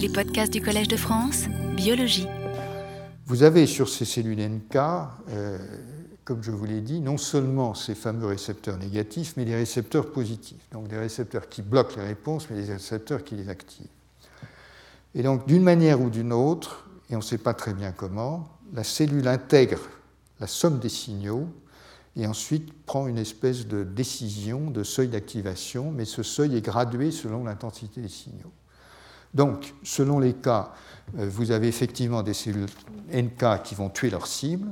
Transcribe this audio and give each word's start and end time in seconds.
Les 0.00 0.08
podcasts 0.08 0.52
du 0.52 0.62
Collège 0.62 0.88
de 0.88 0.96
France, 0.96 1.44
biologie. 1.76 2.26
Vous 3.26 3.42
avez 3.42 3.66
sur 3.66 3.88
ces 3.88 4.06
cellules 4.06 4.40
NK, 4.40 4.76
euh, 4.76 5.58
comme 6.24 6.42
je 6.42 6.50
vous 6.50 6.64
l'ai 6.64 6.80
dit, 6.80 7.00
non 7.00 7.18
seulement 7.18 7.74
ces 7.74 7.94
fameux 7.94 8.24
récepteurs 8.24 8.78
négatifs, 8.78 9.34
mais 9.36 9.44
des 9.44 9.54
récepteurs 9.54 10.10
positifs. 10.10 10.62
Donc 10.72 10.88
des 10.88 10.96
récepteurs 10.96 11.50
qui 11.50 11.60
bloquent 11.60 11.96
les 11.96 12.06
réponses, 12.06 12.48
mais 12.50 12.62
des 12.62 12.72
récepteurs 12.72 13.24
qui 13.24 13.34
les 13.34 13.50
activent. 13.50 13.88
Et 15.14 15.22
donc, 15.22 15.46
d'une 15.46 15.62
manière 15.62 16.00
ou 16.00 16.08
d'une 16.08 16.32
autre, 16.32 16.88
et 17.10 17.14
on 17.14 17.18
ne 17.18 17.24
sait 17.24 17.36
pas 17.36 17.52
très 17.52 17.74
bien 17.74 17.92
comment, 17.92 18.48
la 18.72 18.84
cellule 18.84 19.28
intègre 19.28 19.80
la 20.40 20.46
somme 20.46 20.78
des 20.78 20.88
signaux 20.88 21.46
et 22.16 22.26
ensuite 22.26 22.72
prend 22.84 23.06
une 23.06 23.18
espèce 23.18 23.66
de 23.66 23.84
décision, 23.84 24.70
de 24.70 24.82
seuil 24.82 25.08
d'activation, 25.08 25.92
mais 25.92 26.06
ce 26.06 26.22
seuil 26.22 26.56
est 26.56 26.64
gradué 26.64 27.10
selon 27.10 27.44
l'intensité 27.44 28.00
des 28.00 28.08
signaux. 28.08 28.52
Donc, 29.34 29.74
selon 29.82 30.18
les 30.18 30.34
cas, 30.34 30.72
euh, 31.18 31.28
vous 31.30 31.50
avez 31.50 31.68
effectivement 31.68 32.22
des 32.22 32.34
cellules 32.34 32.68
NK 33.12 33.62
qui 33.62 33.74
vont 33.74 33.88
tuer 33.88 34.10
leur 34.10 34.26
cible. 34.26 34.68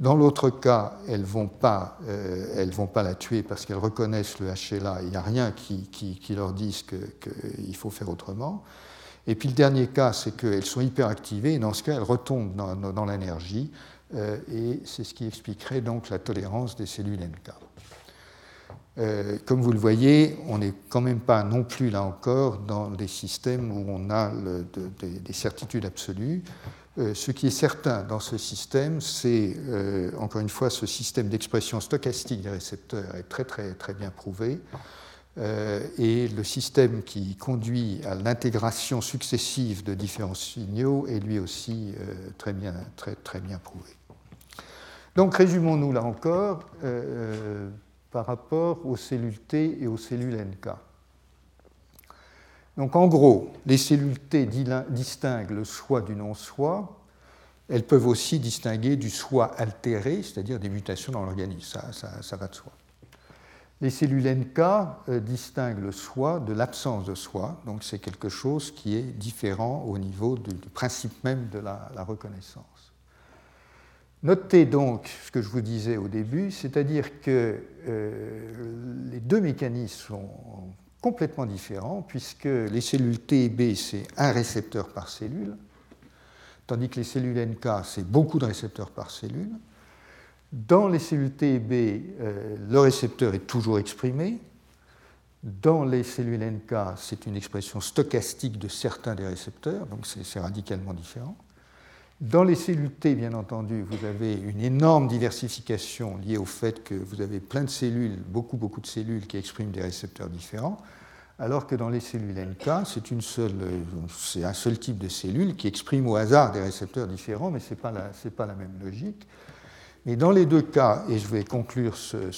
Dans 0.00 0.16
l'autre 0.16 0.50
cas, 0.50 0.98
elles 1.08 1.20
ne 1.20 1.26
vont, 1.26 1.46
pas, 1.46 1.98
euh, 2.08 2.66
vont 2.72 2.88
pas 2.88 3.04
la 3.04 3.14
tuer 3.14 3.42
parce 3.44 3.64
qu'elles 3.64 3.76
reconnaissent 3.76 4.40
le 4.40 4.46
HLA. 4.48 5.02
Il 5.02 5.10
n'y 5.10 5.16
a 5.16 5.22
rien 5.22 5.52
qui, 5.52 6.18
leur 6.30 6.52
dise 6.52 6.82
qu'il 6.82 7.76
faut 7.76 7.90
faire 7.90 8.08
autrement. 8.08 8.64
Et 9.26 9.36
puis 9.36 9.48
le 9.48 9.54
dernier 9.54 9.86
cas, 9.86 10.12
c'est 10.12 10.36
qu'elles 10.36 10.66
sont 10.66 10.80
hyperactivées, 10.80 11.54
et 11.54 11.58
dans 11.58 11.72
ce 11.72 11.82
cas, 11.82 11.94
elles 11.94 12.02
retombent 12.02 12.54
dans, 12.56 12.74
dans 12.74 13.04
l'énergie, 13.06 13.70
euh, 14.14 14.36
et 14.52 14.80
c'est 14.84 15.04
ce 15.04 15.14
qui 15.14 15.26
expliquerait 15.26 15.80
donc 15.80 16.10
la 16.10 16.18
tolérance 16.18 16.76
des 16.76 16.86
cellules 16.86 17.20
NK. 17.20 17.52
Euh, 18.96 19.38
comme 19.44 19.60
vous 19.60 19.72
le 19.72 19.78
voyez, 19.78 20.38
on 20.48 20.58
n'est 20.58 20.72
quand 20.88 21.00
même 21.00 21.20
pas 21.20 21.42
non 21.42 21.64
plus 21.64 21.90
là 21.90 22.02
encore 22.02 22.58
dans 22.58 22.90
des 22.90 23.08
systèmes 23.08 23.72
où 23.72 23.84
on 23.88 24.10
a 24.10 24.30
des 25.02 25.32
certitudes 25.32 25.84
absolues. 25.84 26.42
Euh, 26.96 27.12
ce 27.12 27.32
qui 27.32 27.48
est 27.48 27.58
certain 27.58 28.04
dans 28.04 28.20
ce 28.20 28.38
système, 28.38 29.00
c'est 29.00 29.56
encore 30.18 30.40
une 30.40 30.48
fois 30.48 30.70
ce 30.70 30.86
système 30.86 31.28
d'expression 31.28 31.80
stochastique 31.80 32.42
des 32.42 32.50
récepteurs 32.50 33.16
est 33.16 33.28
très 33.28 33.44
très 33.44 33.74
très 33.74 33.94
bien 33.94 34.10
prouvé. 34.10 34.60
et 35.98 36.28
le 36.28 36.44
système 36.44 37.02
qui 37.02 37.34
conduit 37.34 38.00
à 38.06 38.14
l'intégration 38.14 39.00
successive 39.00 39.82
de 39.82 39.94
différents 39.94 40.34
signaux 40.34 41.08
est 41.08 41.18
lui 41.18 41.40
aussi 41.40 41.92
très, 42.38 42.52
bien, 42.52 42.74
très, 42.94 43.16
très 43.16 43.40
bien 43.40 43.58
prouvé. 43.58 43.90
Donc 45.16 45.36
résumons-nous 45.36 45.92
là 45.92 46.02
encore 46.02 46.64
euh, 46.82 47.68
euh, 47.68 47.70
par 48.14 48.26
rapport 48.26 48.86
aux 48.86 48.96
cellules 48.96 49.40
T 49.40 49.82
et 49.82 49.88
aux 49.88 49.96
cellules 49.96 50.36
NK. 50.36 50.68
Donc 52.76 52.94
en 52.94 53.08
gros, 53.08 53.52
les 53.66 53.76
cellules 53.76 54.20
T 54.20 54.46
distinguent 54.46 55.50
le 55.50 55.64
soi 55.64 56.00
du 56.00 56.14
non-soi. 56.14 56.96
Elles 57.68 57.82
peuvent 57.82 58.06
aussi 58.06 58.38
distinguer 58.38 58.94
du 58.94 59.10
soi 59.10 59.46
altéré, 59.56 60.22
c'est-à-dire 60.22 60.60
des 60.60 60.68
mutations 60.68 61.10
dans 61.10 61.24
l'organisme. 61.24 61.80
Ça, 61.90 62.36
va 62.36 62.46
de 62.46 62.54
soi. 62.54 62.70
Les 63.80 63.90
cellules 63.90 64.24
NK 64.24 64.58
euh, 64.60 65.18
distinguent 65.18 65.82
le 65.82 65.90
soi 65.90 66.38
de 66.38 66.52
l'absence 66.52 67.06
de 67.06 67.16
soi, 67.16 67.60
donc 67.66 67.82
c'est 67.82 67.98
quelque 67.98 68.28
chose 68.28 68.70
qui 68.70 68.94
est 68.94 69.02
différent 69.02 69.84
au 69.88 69.98
niveau 69.98 70.38
du, 70.38 70.54
principe 70.72 71.24
même 71.24 71.48
de 71.48 71.58
la 71.58 72.04
reconnaissance. 72.06 72.73
Notez 74.24 74.64
donc 74.64 75.06
ce 75.26 75.30
que 75.30 75.42
je 75.42 75.48
vous 75.50 75.60
disais 75.60 75.98
au 75.98 76.08
début, 76.08 76.50
c'est-à-dire 76.50 77.20
que 77.20 77.62
euh, 77.86 79.10
les 79.12 79.20
deux 79.20 79.42
mécanismes 79.42 80.00
sont 80.00 80.30
complètement 81.02 81.44
différents, 81.44 82.00
puisque 82.00 82.46
les 82.46 82.80
cellules 82.80 83.18
T 83.18 83.44
et 83.44 83.48
B, 83.50 83.74
c'est 83.74 84.06
un 84.16 84.32
récepteur 84.32 84.88
par 84.88 85.10
cellule, 85.10 85.54
tandis 86.66 86.88
que 86.88 86.96
les 86.96 87.04
cellules 87.04 87.38
NK, 87.38 87.84
c'est 87.84 88.10
beaucoup 88.10 88.38
de 88.38 88.46
récepteurs 88.46 88.90
par 88.90 89.10
cellule. 89.10 89.50
Dans 90.50 90.88
les 90.88 91.00
cellules 91.00 91.32
T 91.32 91.56
et 91.56 91.58
B, 91.58 91.72
euh, 91.72 92.56
le 92.70 92.80
récepteur 92.80 93.34
est 93.34 93.46
toujours 93.46 93.78
exprimé. 93.78 94.40
Dans 95.42 95.84
les 95.84 96.02
cellules 96.02 96.40
NK, 96.40 96.96
c'est 96.96 97.26
une 97.26 97.36
expression 97.36 97.78
stochastique 97.82 98.58
de 98.58 98.68
certains 98.68 99.14
des 99.14 99.26
récepteurs, 99.26 99.84
donc 99.84 100.06
c'est 100.06 100.40
radicalement 100.40 100.94
différent. 100.94 101.36
Dans 102.24 102.42
les 102.42 102.54
cellules 102.54 102.90
T, 102.90 103.14
bien 103.14 103.34
entendu, 103.34 103.82
vous 103.82 104.06
avez 104.06 104.32
une 104.32 104.62
énorme 104.62 105.08
diversification 105.08 106.16
liée 106.16 106.38
au 106.38 106.46
fait 106.46 106.82
que 106.82 106.94
vous 106.94 107.20
avez 107.20 107.38
plein 107.38 107.64
de 107.64 107.68
cellules, 107.68 108.16
beaucoup, 108.16 108.56
beaucoup 108.56 108.80
de 108.80 108.86
cellules 108.86 109.26
qui 109.26 109.36
expriment 109.36 109.70
des 109.70 109.82
récepteurs 109.82 110.30
différents, 110.30 110.78
alors 111.38 111.66
que 111.66 111.74
dans 111.74 111.90
les 111.90 112.00
cellules 112.00 112.34
NK, 112.34 112.86
c'est 112.86 114.42
un 114.42 114.52
seul 114.54 114.78
type 114.78 114.96
de 114.96 115.08
cellule 115.08 115.54
qui 115.54 115.68
exprime 115.68 116.08
au 116.08 116.16
hasard 116.16 116.52
des 116.52 116.62
récepteurs 116.62 117.08
différents, 117.08 117.50
mais 117.50 117.60
ce 117.60 117.74
n'est 117.74 118.30
pas, 118.30 118.46
la 118.46 118.54
même 118.54 118.78
logique. 118.82 119.26
Mais 120.06 120.16
dans 120.16 120.30
les 120.30 120.46
deux 120.46 120.62
cas, 120.62 121.04
et 121.10 121.18
je 121.18 121.28
vais 121.28 121.44
conclure 121.44 121.94
ce, 121.94 122.30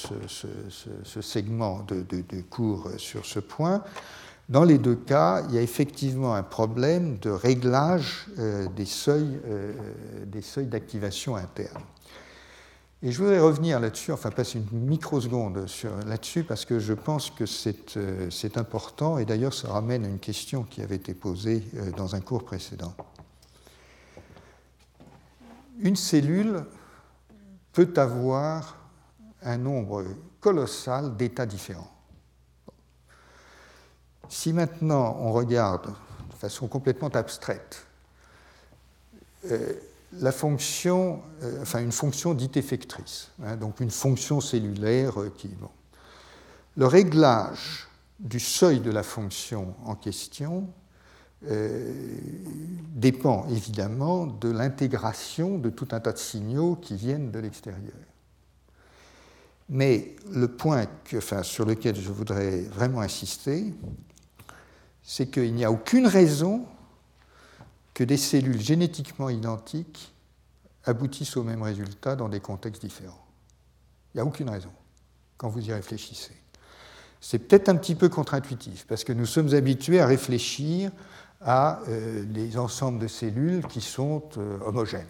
segment 1.20 1.86
de, 1.86 2.40
cours 2.50 2.90
sur 2.96 3.24
ce 3.24 3.38
point, 3.38 3.84
dans 4.48 4.62
les 4.62 4.78
deux 4.78 4.94
cas, 4.94 5.42
il 5.48 5.56
y 5.56 5.58
a 5.58 5.62
effectivement 5.62 6.34
un 6.34 6.44
problème 6.44 7.18
de 7.18 7.30
réglage 7.30 8.28
euh, 8.38 8.68
des 8.68 8.84
seuils, 8.84 9.40
euh, 9.46 9.72
des 10.24 10.42
seuils 10.42 10.66
d'activation 10.66 11.34
interne. 11.34 11.82
Et 13.02 13.10
je 13.10 13.18
voudrais 13.18 13.40
revenir 13.40 13.80
là-dessus, 13.80 14.12
enfin 14.12 14.30
passer 14.30 14.60
une 14.60 14.80
microseconde 14.86 15.66
là-dessus, 16.06 16.44
parce 16.44 16.64
que 16.64 16.78
je 16.78 16.94
pense 16.94 17.30
que 17.30 17.44
euh, 17.96 18.30
c'est 18.30 18.56
important, 18.56 19.18
et 19.18 19.24
d'ailleurs 19.24 19.52
ça 19.52 19.68
ramène 19.68 20.04
à 20.04 20.08
une 20.08 20.20
question 20.20 20.62
qui 20.62 20.80
avait 20.80 20.96
été 20.96 21.12
posée 21.12 21.64
dans 21.96 22.14
un 22.14 22.20
cours 22.20 22.44
précédent. 22.44 22.94
Une 25.80 25.96
cellule 25.96 26.64
peut 27.72 27.92
avoir 27.96 28.78
un 29.42 29.58
nombre 29.58 30.04
colossal 30.40 31.16
d'états 31.16 31.46
différents. 31.46 31.95
Si 34.28 34.52
maintenant 34.52 35.16
on 35.20 35.32
regarde 35.32 35.86
de 35.86 36.34
façon 36.38 36.68
complètement 36.68 37.08
abstraite 37.08 37.86
euh, 39.50 39.72
la 40.20 40.32
fonction, 40.32 41.20
euh, 41.42 41.64
une 41.74 41.92
fonction 41.92 42.32
dite 42.32 42.56
effectrice, 42.56 43.30
hein, 43.44 43.56
donc 43.56 43.80
une 43.80 43.90
fonction 43.90 44.40
cellulaire 44.40 45.20
euh, 45.20 45.32
qui, 45.36 45.50
le 46.76 46.86
réglage 46.86 47.88
du 48.18 48.40
seuil 48.40 48.80
de 48.80 48.90
la 48.90 49.02
fonction 49.02 49.74
en 49.84 49.94
question 49.94 50.68
dépend 52.94 53.46
évidemment 53.50 54.26
de 54.26 54.48
l'intégration 54.50 55.58
de 55.58 55.70
tout 55.70 55.86
un 55.92 56.00
tas 56.00 56.12
de 56.12 56.18
signaux 56.18 56.76
qui 56.76 56.96
viennent 56.96 57.30
de 57.30 57.38
l'extérieur. 57.38 57.94
Mais 59.68 60.16
le 60.32 60.48
point 60.48 60.86
sur 61.42 61.64
lequel 61.64 61.94
je 61.94 62.10
voudrais 62.10 62.62
vraiment 62.62 63.00
insister, 63.00 63.74
c'est 65.06 65.28
qu'il 65.28 65.54
n'y 65.54 65.64
a 65.64 65.70
aucune 65.70 66.06
raison 66.06 66.66
que 67.94 68.04
des 68.04 68.16
cellules 68.16 68.60
génétiquement 68.60 69.30
identiques 69.30 70.12
aboutissent 70.84 71.36
au 71.36 71.44
même 71.44 71.62
résultat 71.62 72.16
dans 72.16 72.28
des 72.28 72.40
contextes 72.40 72.82
différents. 72.82 73.24
Il 74.12 74.18
n'y 74.18 74.20
a 74.20 74.24
aucune 74.26 74.50
raison 74.50 74.70
quand 75.38 75.48
vous 75.48 75.66
y 75.66 75.72
réfléchissez. 75.72 76.34
C'est 77.20 77.38
peut-être 77.38 77.68
un 77.68 77.76
petit 77.76 77.94
peu 77.94 78.08
contre-intuitif, 78.08 78.84
parce 78.86 79.04
que 79.04 79.12
nous 79.12 79.26
sommes 79.26 79.54
habitués 79.54 80.00
à 80.00 80.06
réfléchir 80.06 80.90
à 81.40 81.80
euh, 81.88 82.24
des 82.24 82.58
ensembles 82.58 82.98
de 82.98 83.08
cellules 83.08 83.66
qui 83.66 83.80
sont 83.80 84.22
euh, 84.36 84.58
homogènes. 84.64 85.06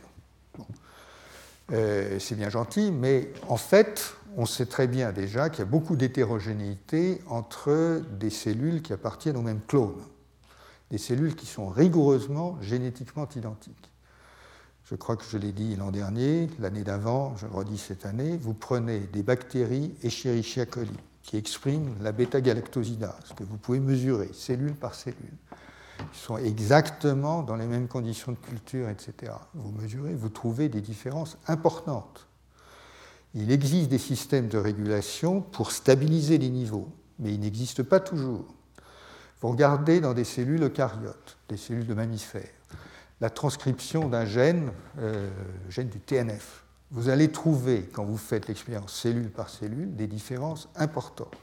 Euh, 1.73 2.19
c'est 2.21 2.37
bien 2.37 2.51
gentil, 2.51 2.93
mais 2.93 3.33
en 3.49 3.57
fait, 3.57 4.15
on 4.37 4.45
sait 4.45 4.67
très 4.67 4.87
bien 4.87 5.13
déjà 5.13 5.49
qu'il 5.49 5.61
y 5.61 5.63
a 5.63 5.71
beaucoup 5.71 5.97
d'hétérogénéité 5.97 7.23
entre 7.27 8.03
des 8.19 8.31
cellules 8.31 8.83
qui 8.83 8.93
appartiennent 8.93 9.39
au 9.39 9.43
même 9.43 9.61
clone, 9.67 10.03
des 10.91 10.99
cellules 10.99 11.35
qui 11.35 11.47
sont 11.47 11.69
rigoureusement 11.69 12.59
génétiquement 12.61 13.27
identiques. 13.35 13.91
Je 14.85 14.95
crois 14.95 15.17
que 15.17 15.25
je 15.25 15.39
l'ai 15.39 15.53
dit 15.53 15.75
l'an 15.75 15.91
dernier, 15.91 16.49
l'année 16.61 16.85
d'avant, 16.85 17.35
je 17.37 17.47
le 17.47 17.53
redis 17.53 17.79
cette 17.79 18.05
année, 18.05 18.37
vous 18.37 18.55
prenez 18.55 19.01
des 19.01 19.23
bactéries 19.23 19.95
Escherichia 20.05 20.67
coli 20.67 20.93
qui 21.23 21.39
expriment 21.39 21.97
la 22.03 22.13
bêta-galactosidase, 22.13 23.33
que 23.37 23.43
vous 23.43 23.57
pouvez 23.57 23.81
mesurer 23.81 24.31
cellule 24.33 24.75
par 24.75 24.95
cellule. 24.95 25.17
Ils 25.99 26.19
sont 26.19 26.37
exactement 26.37 27.43
dans 27.43 27.57
les 27.57 27.67
mêmes 27.67 27.89
conditions 27.89 28.31
de 28.31 28.37
culture, 28.37 28.89
etc. 28.91 29.33
Vous 29.55 29.73
mesurez, 29.73 30.15
vous 30.15 30.29
trouvez 30.29 30.69
des 30.69 30.83
différences 30.83 31.37
importantes 31.49 32.26
il 33.37 33.53
existe 33.53 33.91
des 33.91 33.99
systèmes 33.99 34.49
de 34.49 34.57
régulation 34.57 35.43
pour 35.43 35.71
stabiliser 35.71 36.39
les 36.39 36.49
niveaux, 36.49 36.89
mais 37.19 37.35
ils 37.35 37.41
n'existent 37.41 37.85
pas 37.85 38.01
toujours. 38.01 38.47
Vous 39.41 39.49
regardez 39.49 40.01
dans 40.01 40.15
des 40.15 40.25
cellules 40.25 40.63
eucaryotes, 40.63 41.37
des 41.51 41.59
cellules 41.59 41.87
de 41.87 41.93
mammifères, 41.93 42.49
la 43.21 43.29
transcription 43.29 44.09
d'un 44.09 44.25
gène, 44.25 44.71
euh, 44.99 45.29
gène 45.69 45.89
du 45.89 46.01
TNF. 46.01 46.65
Vous 46.91 47.11
allez 47.11 47.31
trouver, 47.31 47.91
quand 47.93 48.05
vous 48.05 48.17
faites 48.17 48.49
l'expérience 48.49 48.95
cellule 48.95 49.31
par 49.31 49.51
cellule, 49.51 49.95
des 49.95 50.07
différences 50.07 50.71
importantes. 50.75 51.37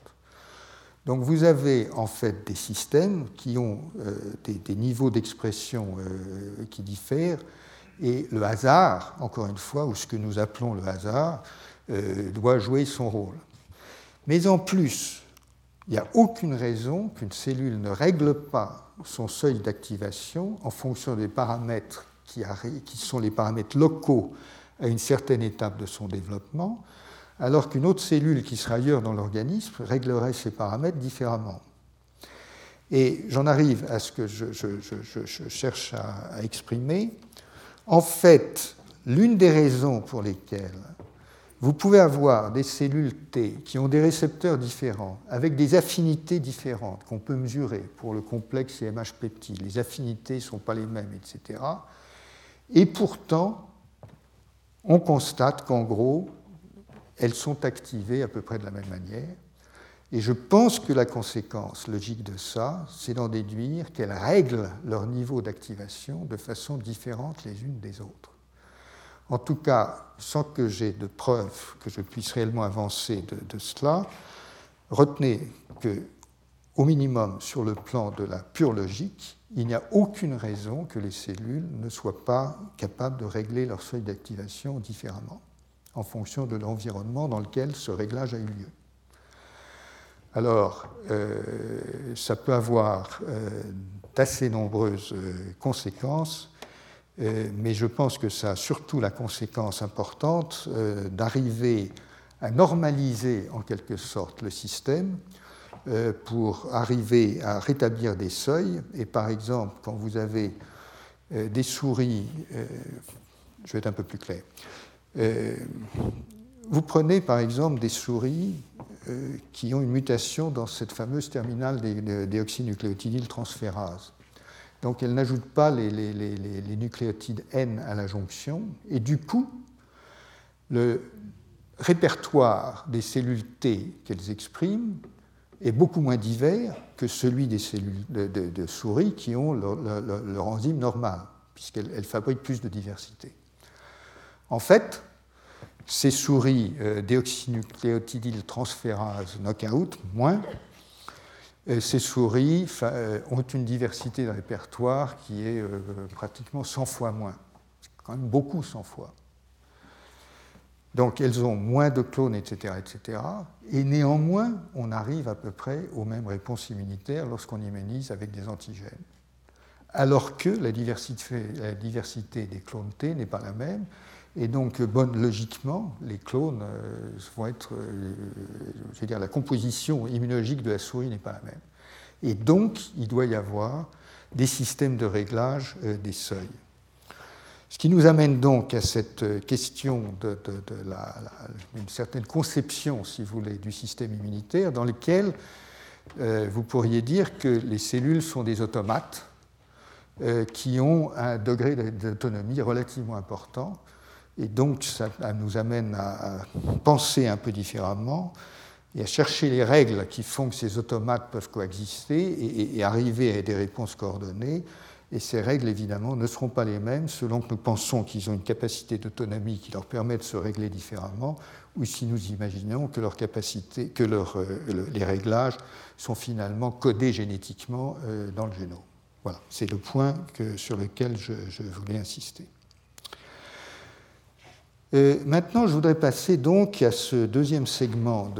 Donc 1.05 1.21
vous 1.21 1.43
avez 1.43 1.91
en 1.91 2.07
fait 2.07 2.47
des 2.47 2.55
systèmes 2.55 3.27
qui 3.35 3.57
ont 3.57 3.81
des, 4.45 4.75
niveaux 4.75 5.09
d'expression 5.09 5.97
qui 6.71 6.81
diffèrent 6.81 7.39
et 8.01 8.27
le 8.31 8.43
hasard, 8.43 9.15
encore 9.19 9.47
une 9.47 9.57
fois, 9.57 9.85
ou 9.85 9.95
ce 9.95 10.07
que 10.07 10.15
nous 10.15 10.39
appelons 10.39 10.73
le 10.73 10.87
hasard, 10.87 11.43
doit 11.89 12.59
jouer 12.59 12.85
son 12.85 13.09
rôle. 13.09 13.35
Mais 14.27 14.47
en 14.47 14.57
plus, 14.57 15.23
il 15.87 15.91
n'y 15.91 15.99
a 15.99 16.07
aucune 16.13 16.53
raison 16.53 17.09
qu'une 17.09 17.31
cellule 17.31 17.79
ne 17.79 17.89
règle 17.89 18.33
pas 18.33 18.93
son 19.03 19.27
seuil 19.27 19.55
d'activation 19.55 20.57
en 20.63 20.69
fonction 20.69 21.15
des 21.15 21.27
paramètres 21.27 22.05
qui, 22.25 22.43
sont 22.97 23.19
les 23.19 23.31
paramètres 23.31 23.77
locaux 23.77 24.33
à 24.79 24.87
une 24.87 24.97
certaine 24.97 25.41
étape 25.41 25.77
de 25.77 25.85
son 25.85 26.07
développement, 26.07 26.83
alors 27.39 27.69
qu'une 27.69 27.85
autre 27.85 28.01
cellule 28.01 28.43
qui 28.43 28.55
sera 28.55 28.75
ailleurs 28.75 29.01
dans 29.01 29.13
l'organisme 29.13 29.73
réglerait 29.83 30.33
ses 30.33 30.51
paramètres 30.51 30.97
différemment. 30.97 31.61
Et 32.91 33.25
j'en 33.27 33.45
arrive 33.45 33.85
à 33.89 33.99
ce 33.99 34.11
que 34.11 34.27
je, 34.27 34.45
cherche 35.49 35.93
à 35.93 36.41
exprimer. 36.43 37.11
En 37.87 38.01
fait, 38.01 38.75
l'une 39.05 39.37
des 39.37 39.51
raisons 39.51 39.99
pour 39.99 40.21
lesquelles 40.21 40.71
vous 41.63 41.71
pouvez 41.71 42.01
avoir 42.01 42.51
des 42.51 42.61
cellules 42.61 43.15
T 43.15 43.53
qui 43.63 43.79
ont 43.79 43.87
des 43.87 44.01
récepteurs 44.01 44.57
différents, 44.57 45.21
avec 45.29 45.55
des 45.55 45.75
affinités 45.75 46.41
différentes 46.41 47.05
qu'on 47.05 47.19
peut 47.19 47.37
mesurer 47.37 47.79
pour 47.79 48.13
le 48.13 48.19
complexe 48.19 48.81
IMH 48.81 49.13
peptide. 49.17 49.61
Les 49.61 49.77
affinités 49.77 50.35
ne 50.35 50.39
sont 50.41 50.57
pas 50.57 50.73
les 50.73 50.85
mêmes, 50.85 51.13
etc. 51.13 51.63
Et 52.69 52.85
pourtant, 52.85 53.69
on 54.83 54.99
constate 54.99 55.65
qu'en 55.65 55.83
gros, 55.83 56.29
elles 57.15 57.33
sont 57.33 57.63
activées 57.63 58.23
à 58.23 58.27
peu 58.27 58.41
près 58.41 58.59
de 58.59 58.65
la 58.65 58.71
même 58.71 58.89
manière. 58.89 59.33
Et 60.11 60.19
je 60.19 60.33
pense 60.33 60.81
que 60.81 60.91
la 60.91 61.05
conséquence 61.05 61.87
logique 61.87 62.23
de 62.23 62.35
ça, 62.35 62.85
c'est 62.93 63.13
d'en 63.13 63.29
déduire 63.29 63.93
qu'elles 63.93 64.11
règlent 64.11 64.69
leur 64.83 65.07
niveau 65.07 65.41
d'activation 65.41 66.25
de 66.25 66.35
façon 66.35 66.75
différente 66.75 67.45
les 67.45 67.63
unes 67.63 67.79
des 67.79 68.01
autres. 68.01 68.32
En 69.29 69.37
tout 69.37 69.55
cas, 69.55 70.13
sans 70.17 70.43
que 70.43 70.67
j'ai 70.67 70.93
de 70.93 71.07
preuves 71.07 71.75
que 71.79 71.89
je 71.89 72.01
puisse 72.01 72.31
réellement 72.31 72.63
avancer 72.63 73.23
de, 73.49 73.59
cela, 73.59 74.05
retenez 74.89 75.51
que, 75.79 76.03
au 76.75 76.85
minimum, 76.85 77.39
sur 77.39 77.63
le 77.63 77.75
plan 77.75 78.11
de 78.11 78.23
la 78.23 78.39
pure 78.39 78.73
logique, 78.73 79.37
il 79.55 79.67
n'y 79.67 79.75
a 79.75 79.83
aucune 79.91 80.33
raison 80.33 80.85
que 80.85 80.99
les 80.99 81.11
cellules 81.11 81.67
ne 81.79 81.89
soient 81.89 82.25
pas 82.25 82.59
capables 82.77 83.17
de 83.17 83.25
régler 83.25 83.65
leur 83.65 83.81
seuil 83.81 84.01
d'activation 84.01 84.79
différemment, 84.79 85.41
en 85.93 86.03
fonction 86.03 86.45
de 86.45 86.55
l'environnement 86.55 87.27
dans 87.27 87.39
lequel 87.39 87.75
ce 87.75 87.91
réglage 87.91 88.33
a 88.33 88.37
eu 88.37 88.45
lieu. 88.45 88.69
Alors, 90.35 90.87
euh, 91.11 92.15
ça 92.15 92.35
peut 92.35 92.53
avoir 92.53 93.21
euh, 93.27 93.49
d'assez 94.15 94.49
nombreuses 94.49 95.13
euh, 95.13 95.53
conséquences 95.59 96.51
mais 97.17 97.73
je 97.73 97.85
pense 97.85 98.17
que 98.17 98.29
ça 98.29 98.51
a 98.51 98.55
surtout 98.55 98.99
la 98.99 99.11
conséquence 99.11 99.81
importante 99.81 100.67
euh, 100.69 101.09
d'arriver 101.09 101.91
à 102.41 102.49
normaliser 102.51 103.47
en 103.53 103.61
quelque 103.61 103.97
sorte 103.97 104.41
le 104.41 104.49
système 104.49 105.17
euh, 105.87 106.11
pour 106.25 106.73
arriver 106.73 107.41
à 107.43 107.59
rétablir 107.59 108.15
des 108.15 108.29
seuils. 108.29 108.81
Et 108.95 109.05
par 109.05 109.29
exemple, 109.29 109.75
quand 109.83 109.93
vous 109.93 110.17
avez 110.17 110.51
des 111.31 111.63
souris, 111.63 112.27
je 113.65 113.71
vais 113.71 113.79
être 113.79 113.87
un 113.87 113.91
peu 113.91 114.03
plus 114.03 114.19
clair, 114.19 114.43
vous 116.69 116.81
prenez 116.83 117.21
par 117.21 117.39
exemple 117.39 117.79
des 117.79 117.89
souris 117.89 118.53
qui 119.51 119.73
ont 119.73 119.81
une 119.81 119.89
mutation 119.89 120.51
dans 120.51 120.67
cette 120.67 120.91
fameuse 120.91 121.31
terminale 121.31 121.81
des 121.81 122.27
déoxynucléotidyl 122.27 123.27
transférase. 123.27 124.13
Donc 124.83 125.01
elle 125.01 125.13
n'ajoute 125.13 125.45
pas 125.45 125.71
les, 125.71 126.75
nucléotides 126.77 127.45
N 127.51 127.79
à 127.79 127.95
la 127.95 128.05
jonction, 128.05 128.63
et 128.89 128.99
du 128.99 129.17
coup, 129.17 129.49
le 130.69 131.01
répertoire 131.79 132.85
des 132.89 133.01
cellules 133.01 133.45
T 133.45 133.95
qu'elles 134.03 134.29
expriment 134.29 134.97
est 135.61 135.71
beaucoup 135.71 136.01
moins 136.01 136.17
divers 136.17 136.75
que 136.97 137.07
celui 137.07 137.47
des 137.47 137.59
cellules 137.59 138.03
de, 138.09 138.67
souris 138.67 139.15
qui 139.15 139.37
ont 139.37 139.53
leur, 139.53 140.45
enzyme 140.45 140.79
normale, 140.79 141.21
puisqu'elles 141.55 142.03
fabriquent 142.03 142.43
plus 142.43 142.59
de 142.59 142.67
diversité. 142.67 143.31
En 144.49 144.59
fait, 144.59 145.01
ces 145.85 146.11
souris 146.11 146.73
euh, 146.81 147.01
déoxynucléotidyl 147.01 148.43
transférase 148.43 149.39
knockout, 149.39 149.97
moins, 150.13 150.41
ces 151.67 151.99
souris 151.99 152.67
euh, 152.83 153.19
ont 153.31 153.41
une 153.41 153.63
diversité 153.63 154.25
de 154.25 154.29
répertoire 154.29 155.17
qui 155.17 155.47
est 155.47 155.61
euh, 155.61 155.79
pratiquement 156.13 156.63
100 156.63 156.85
fois 156.85 157.11
moins. 157.11 157.35
Quand 158.03 158.13
même 158.13 158.27
beaucoup 158.27 158.63
100 158.63 158.83
fois. 158.83 159.13
Donc 160.93 161.21
elles 161.21 161.43
ont 161.43 161.55
moins 161.55 161.89
de 161.89 162.01
clones, 162.01 162.35
etc., 162.35 162.75
etc. 162.77 163.19
Et 163.71 163.83
néanmoins, 163.83 164.61
on 164.75 164.91
arrive 164.91 165.27
à 165.27 165.35
peu 165.35 165.51
près 165.51 165.89
aux 165.95 166.05
mêmes 166.05 166.27
réponses 166.27 166.69
immunitaires 166.69 167.25
lorsqu'on 167.25 167.61
immunise 167.61 168.11
avec 168.11 168.31
des 168.31 168.47
antigènes. 168.47 168.89
Alors 169.89 170.37
que 170.37 170.49
la 170.49 170.71
diversité 170.71 172.45
des 172.45 172.59
clones 172.59 172.91
T 172.97 173.15
n'est 173.15 173.25
pas 173.25 173.39
la 173.39 173.53
même, 173.53 173.85
et 174.35 174.47
donc, 174.47 174.81
bon, 174.81 175.11
logiquement, 175.15 175.95
les 176.01 176.17
clones 176.17 176.63
euh, 176.63 177.11
vont 177.37 177.45
être, 177.45 177.75
euh, 177.75 178.13
je 178.93 179.01
veux 179.01 179.07
dire, 179.07 179.19
la 179.19 179.27
composition 179.27 180.07
immunologique 180.07 180.63
de 180.63 180.71
la 180.71 180.79
souris 180.79 181.07
n'est 181.07 181.19
pas 181.19 181.33
la 181.33 181.41
même. 181.41 181.59
Et 182.23 182.33
donc, 182.33 182.79
il 182.97 183.07
doit 183.07 183.25
y 183.25 183.35
avoir 183.35 183.89
des 184.33 184.47
systèmes 184.47 184.97
de 184.97 185.05
réglage 185.05 185.75
euh, 185.83 185.97
des 185.97 186.13
seuils. 186.13 186.49
Ce 187.69 187.77
qui 187.77 187.89
nous 187.89 188.07
amène 188.07 188.39
donc 188.39 188.73
à 188.73 188.81
cette 188.81 189.45
question 189.45 190.13
de, 190.21 190.37
certaine 191.87 192.25
conception, 192.25 193.03
si 193.03 193.23
vous 193.23 193.39
voulez, 193.39 193.57
du 193.57 193.71
système 193.71 194.13
immunitaire, 194.13 194.71
dans 194.71 194.85
lequel 194.85 195.33
vous 196.19 196.61
pourriez 196.61 197.01
dire 197.01 197.35
que 197.39 197.47
les 197.47 197.79
cellules 197.79 198.21
sont 198.21 198.43
des 198.43 198.61
automates 198.61 199.25
qui 200.53 200.79
ont 200.79 201.11
un 201.15 201.39
degré 201.39 201.75
d'autonomie 201.75 202.61
relativement 202.61 203.15
important 203.15 203.81
et 204.37 204.47
donc, 204.47 204.83
ça 204.83 205.09
nous 205.33 205.57
amène 205.57 205.95
à 205.95 206.39
penser 206.83 207.27
un 207.27 207.37
peu 207.37 207.51
différemment 207.51 208.33
et 208.95 209.03
à 209.03 209.05
chercher 209.05 209.49
les 209.49 209.63
règles 209.63 210.07
qui 210.07 210.23
font 210.23 210.49
que 210.49 210.55
ces 210.55 210.77
automates 210.77 211.29
peuvent 211.31 211.49
coexister 211.49 212.75
et, 212.75 212.83
arriver 212.83 213.37
à 213.37 213.41
des 213.41 213.55
réponses 213.55 213.95
coordonnées. 213.95 214.63
Et 215.11 215.19
ces 215.19 215.41
règles, 215.41 215.67
évidemment, 215.67 216.15
ne 216.15 216.25
seront 216.25 216.49
pas 216.49 216.65
les 216.65 216.79
mêmes 216.79 217.07
selon 217.07 217.41
que 217.41 217.49
nous 217.51 217.57
pensons 217.57 218.03
qu'ils 218.03 218.31
ont 218.31 218.33
une 218.33 218.43
capacité 218.43 218.97
d'autonomie 218.97 219.59
qui 219.59 219.71
leur 219.71 219.85
permet 219.85 220.17
de 220.17 220.23
se 220.23 220.37
régler 220.37 220.69
différemment, 220.69 221.35
ou 221.75 221.85
si 221.85 222.07
nous 222.07 222.31
imaginons 222.31 222.87
que, 222.87 222.99
leur 222.99 223.15
capacité, 223.15 223.89
que 223.89 224.03
leur, 224.03 224.37
euh, 224.37 224.87
les 224.91 225.05
réglages 225.05 225.57
sont 225.97 226.15
finalement 226.15 226.71
codés 226.71 227.13
génétiquement 227.13 227.97
euh, 228.05 228.31
dans 228.31 228.47
le 228.47 228.53
génome. 228.53 228.79
Voilà, 229.23 229.39
c'est 229.49 229.69
le 229.69 229.77
point 229.77 230.15
sur 230.57 230.75
lequel 230.75 231.15
je 231.17 231.63
voulais 231.63 231.97
insister. 231.97 232.45
Euh, 234.93 235.17
maintenant, 235.25 235.65
je 235.65 235.73
voudrais 235.73 235.95
passer 235.95 236.37
donc 236.37 236.83
à 236.83 236.91
ce 236.91 237.25
deuxième 237.25 237.65
segment 237.65 238.31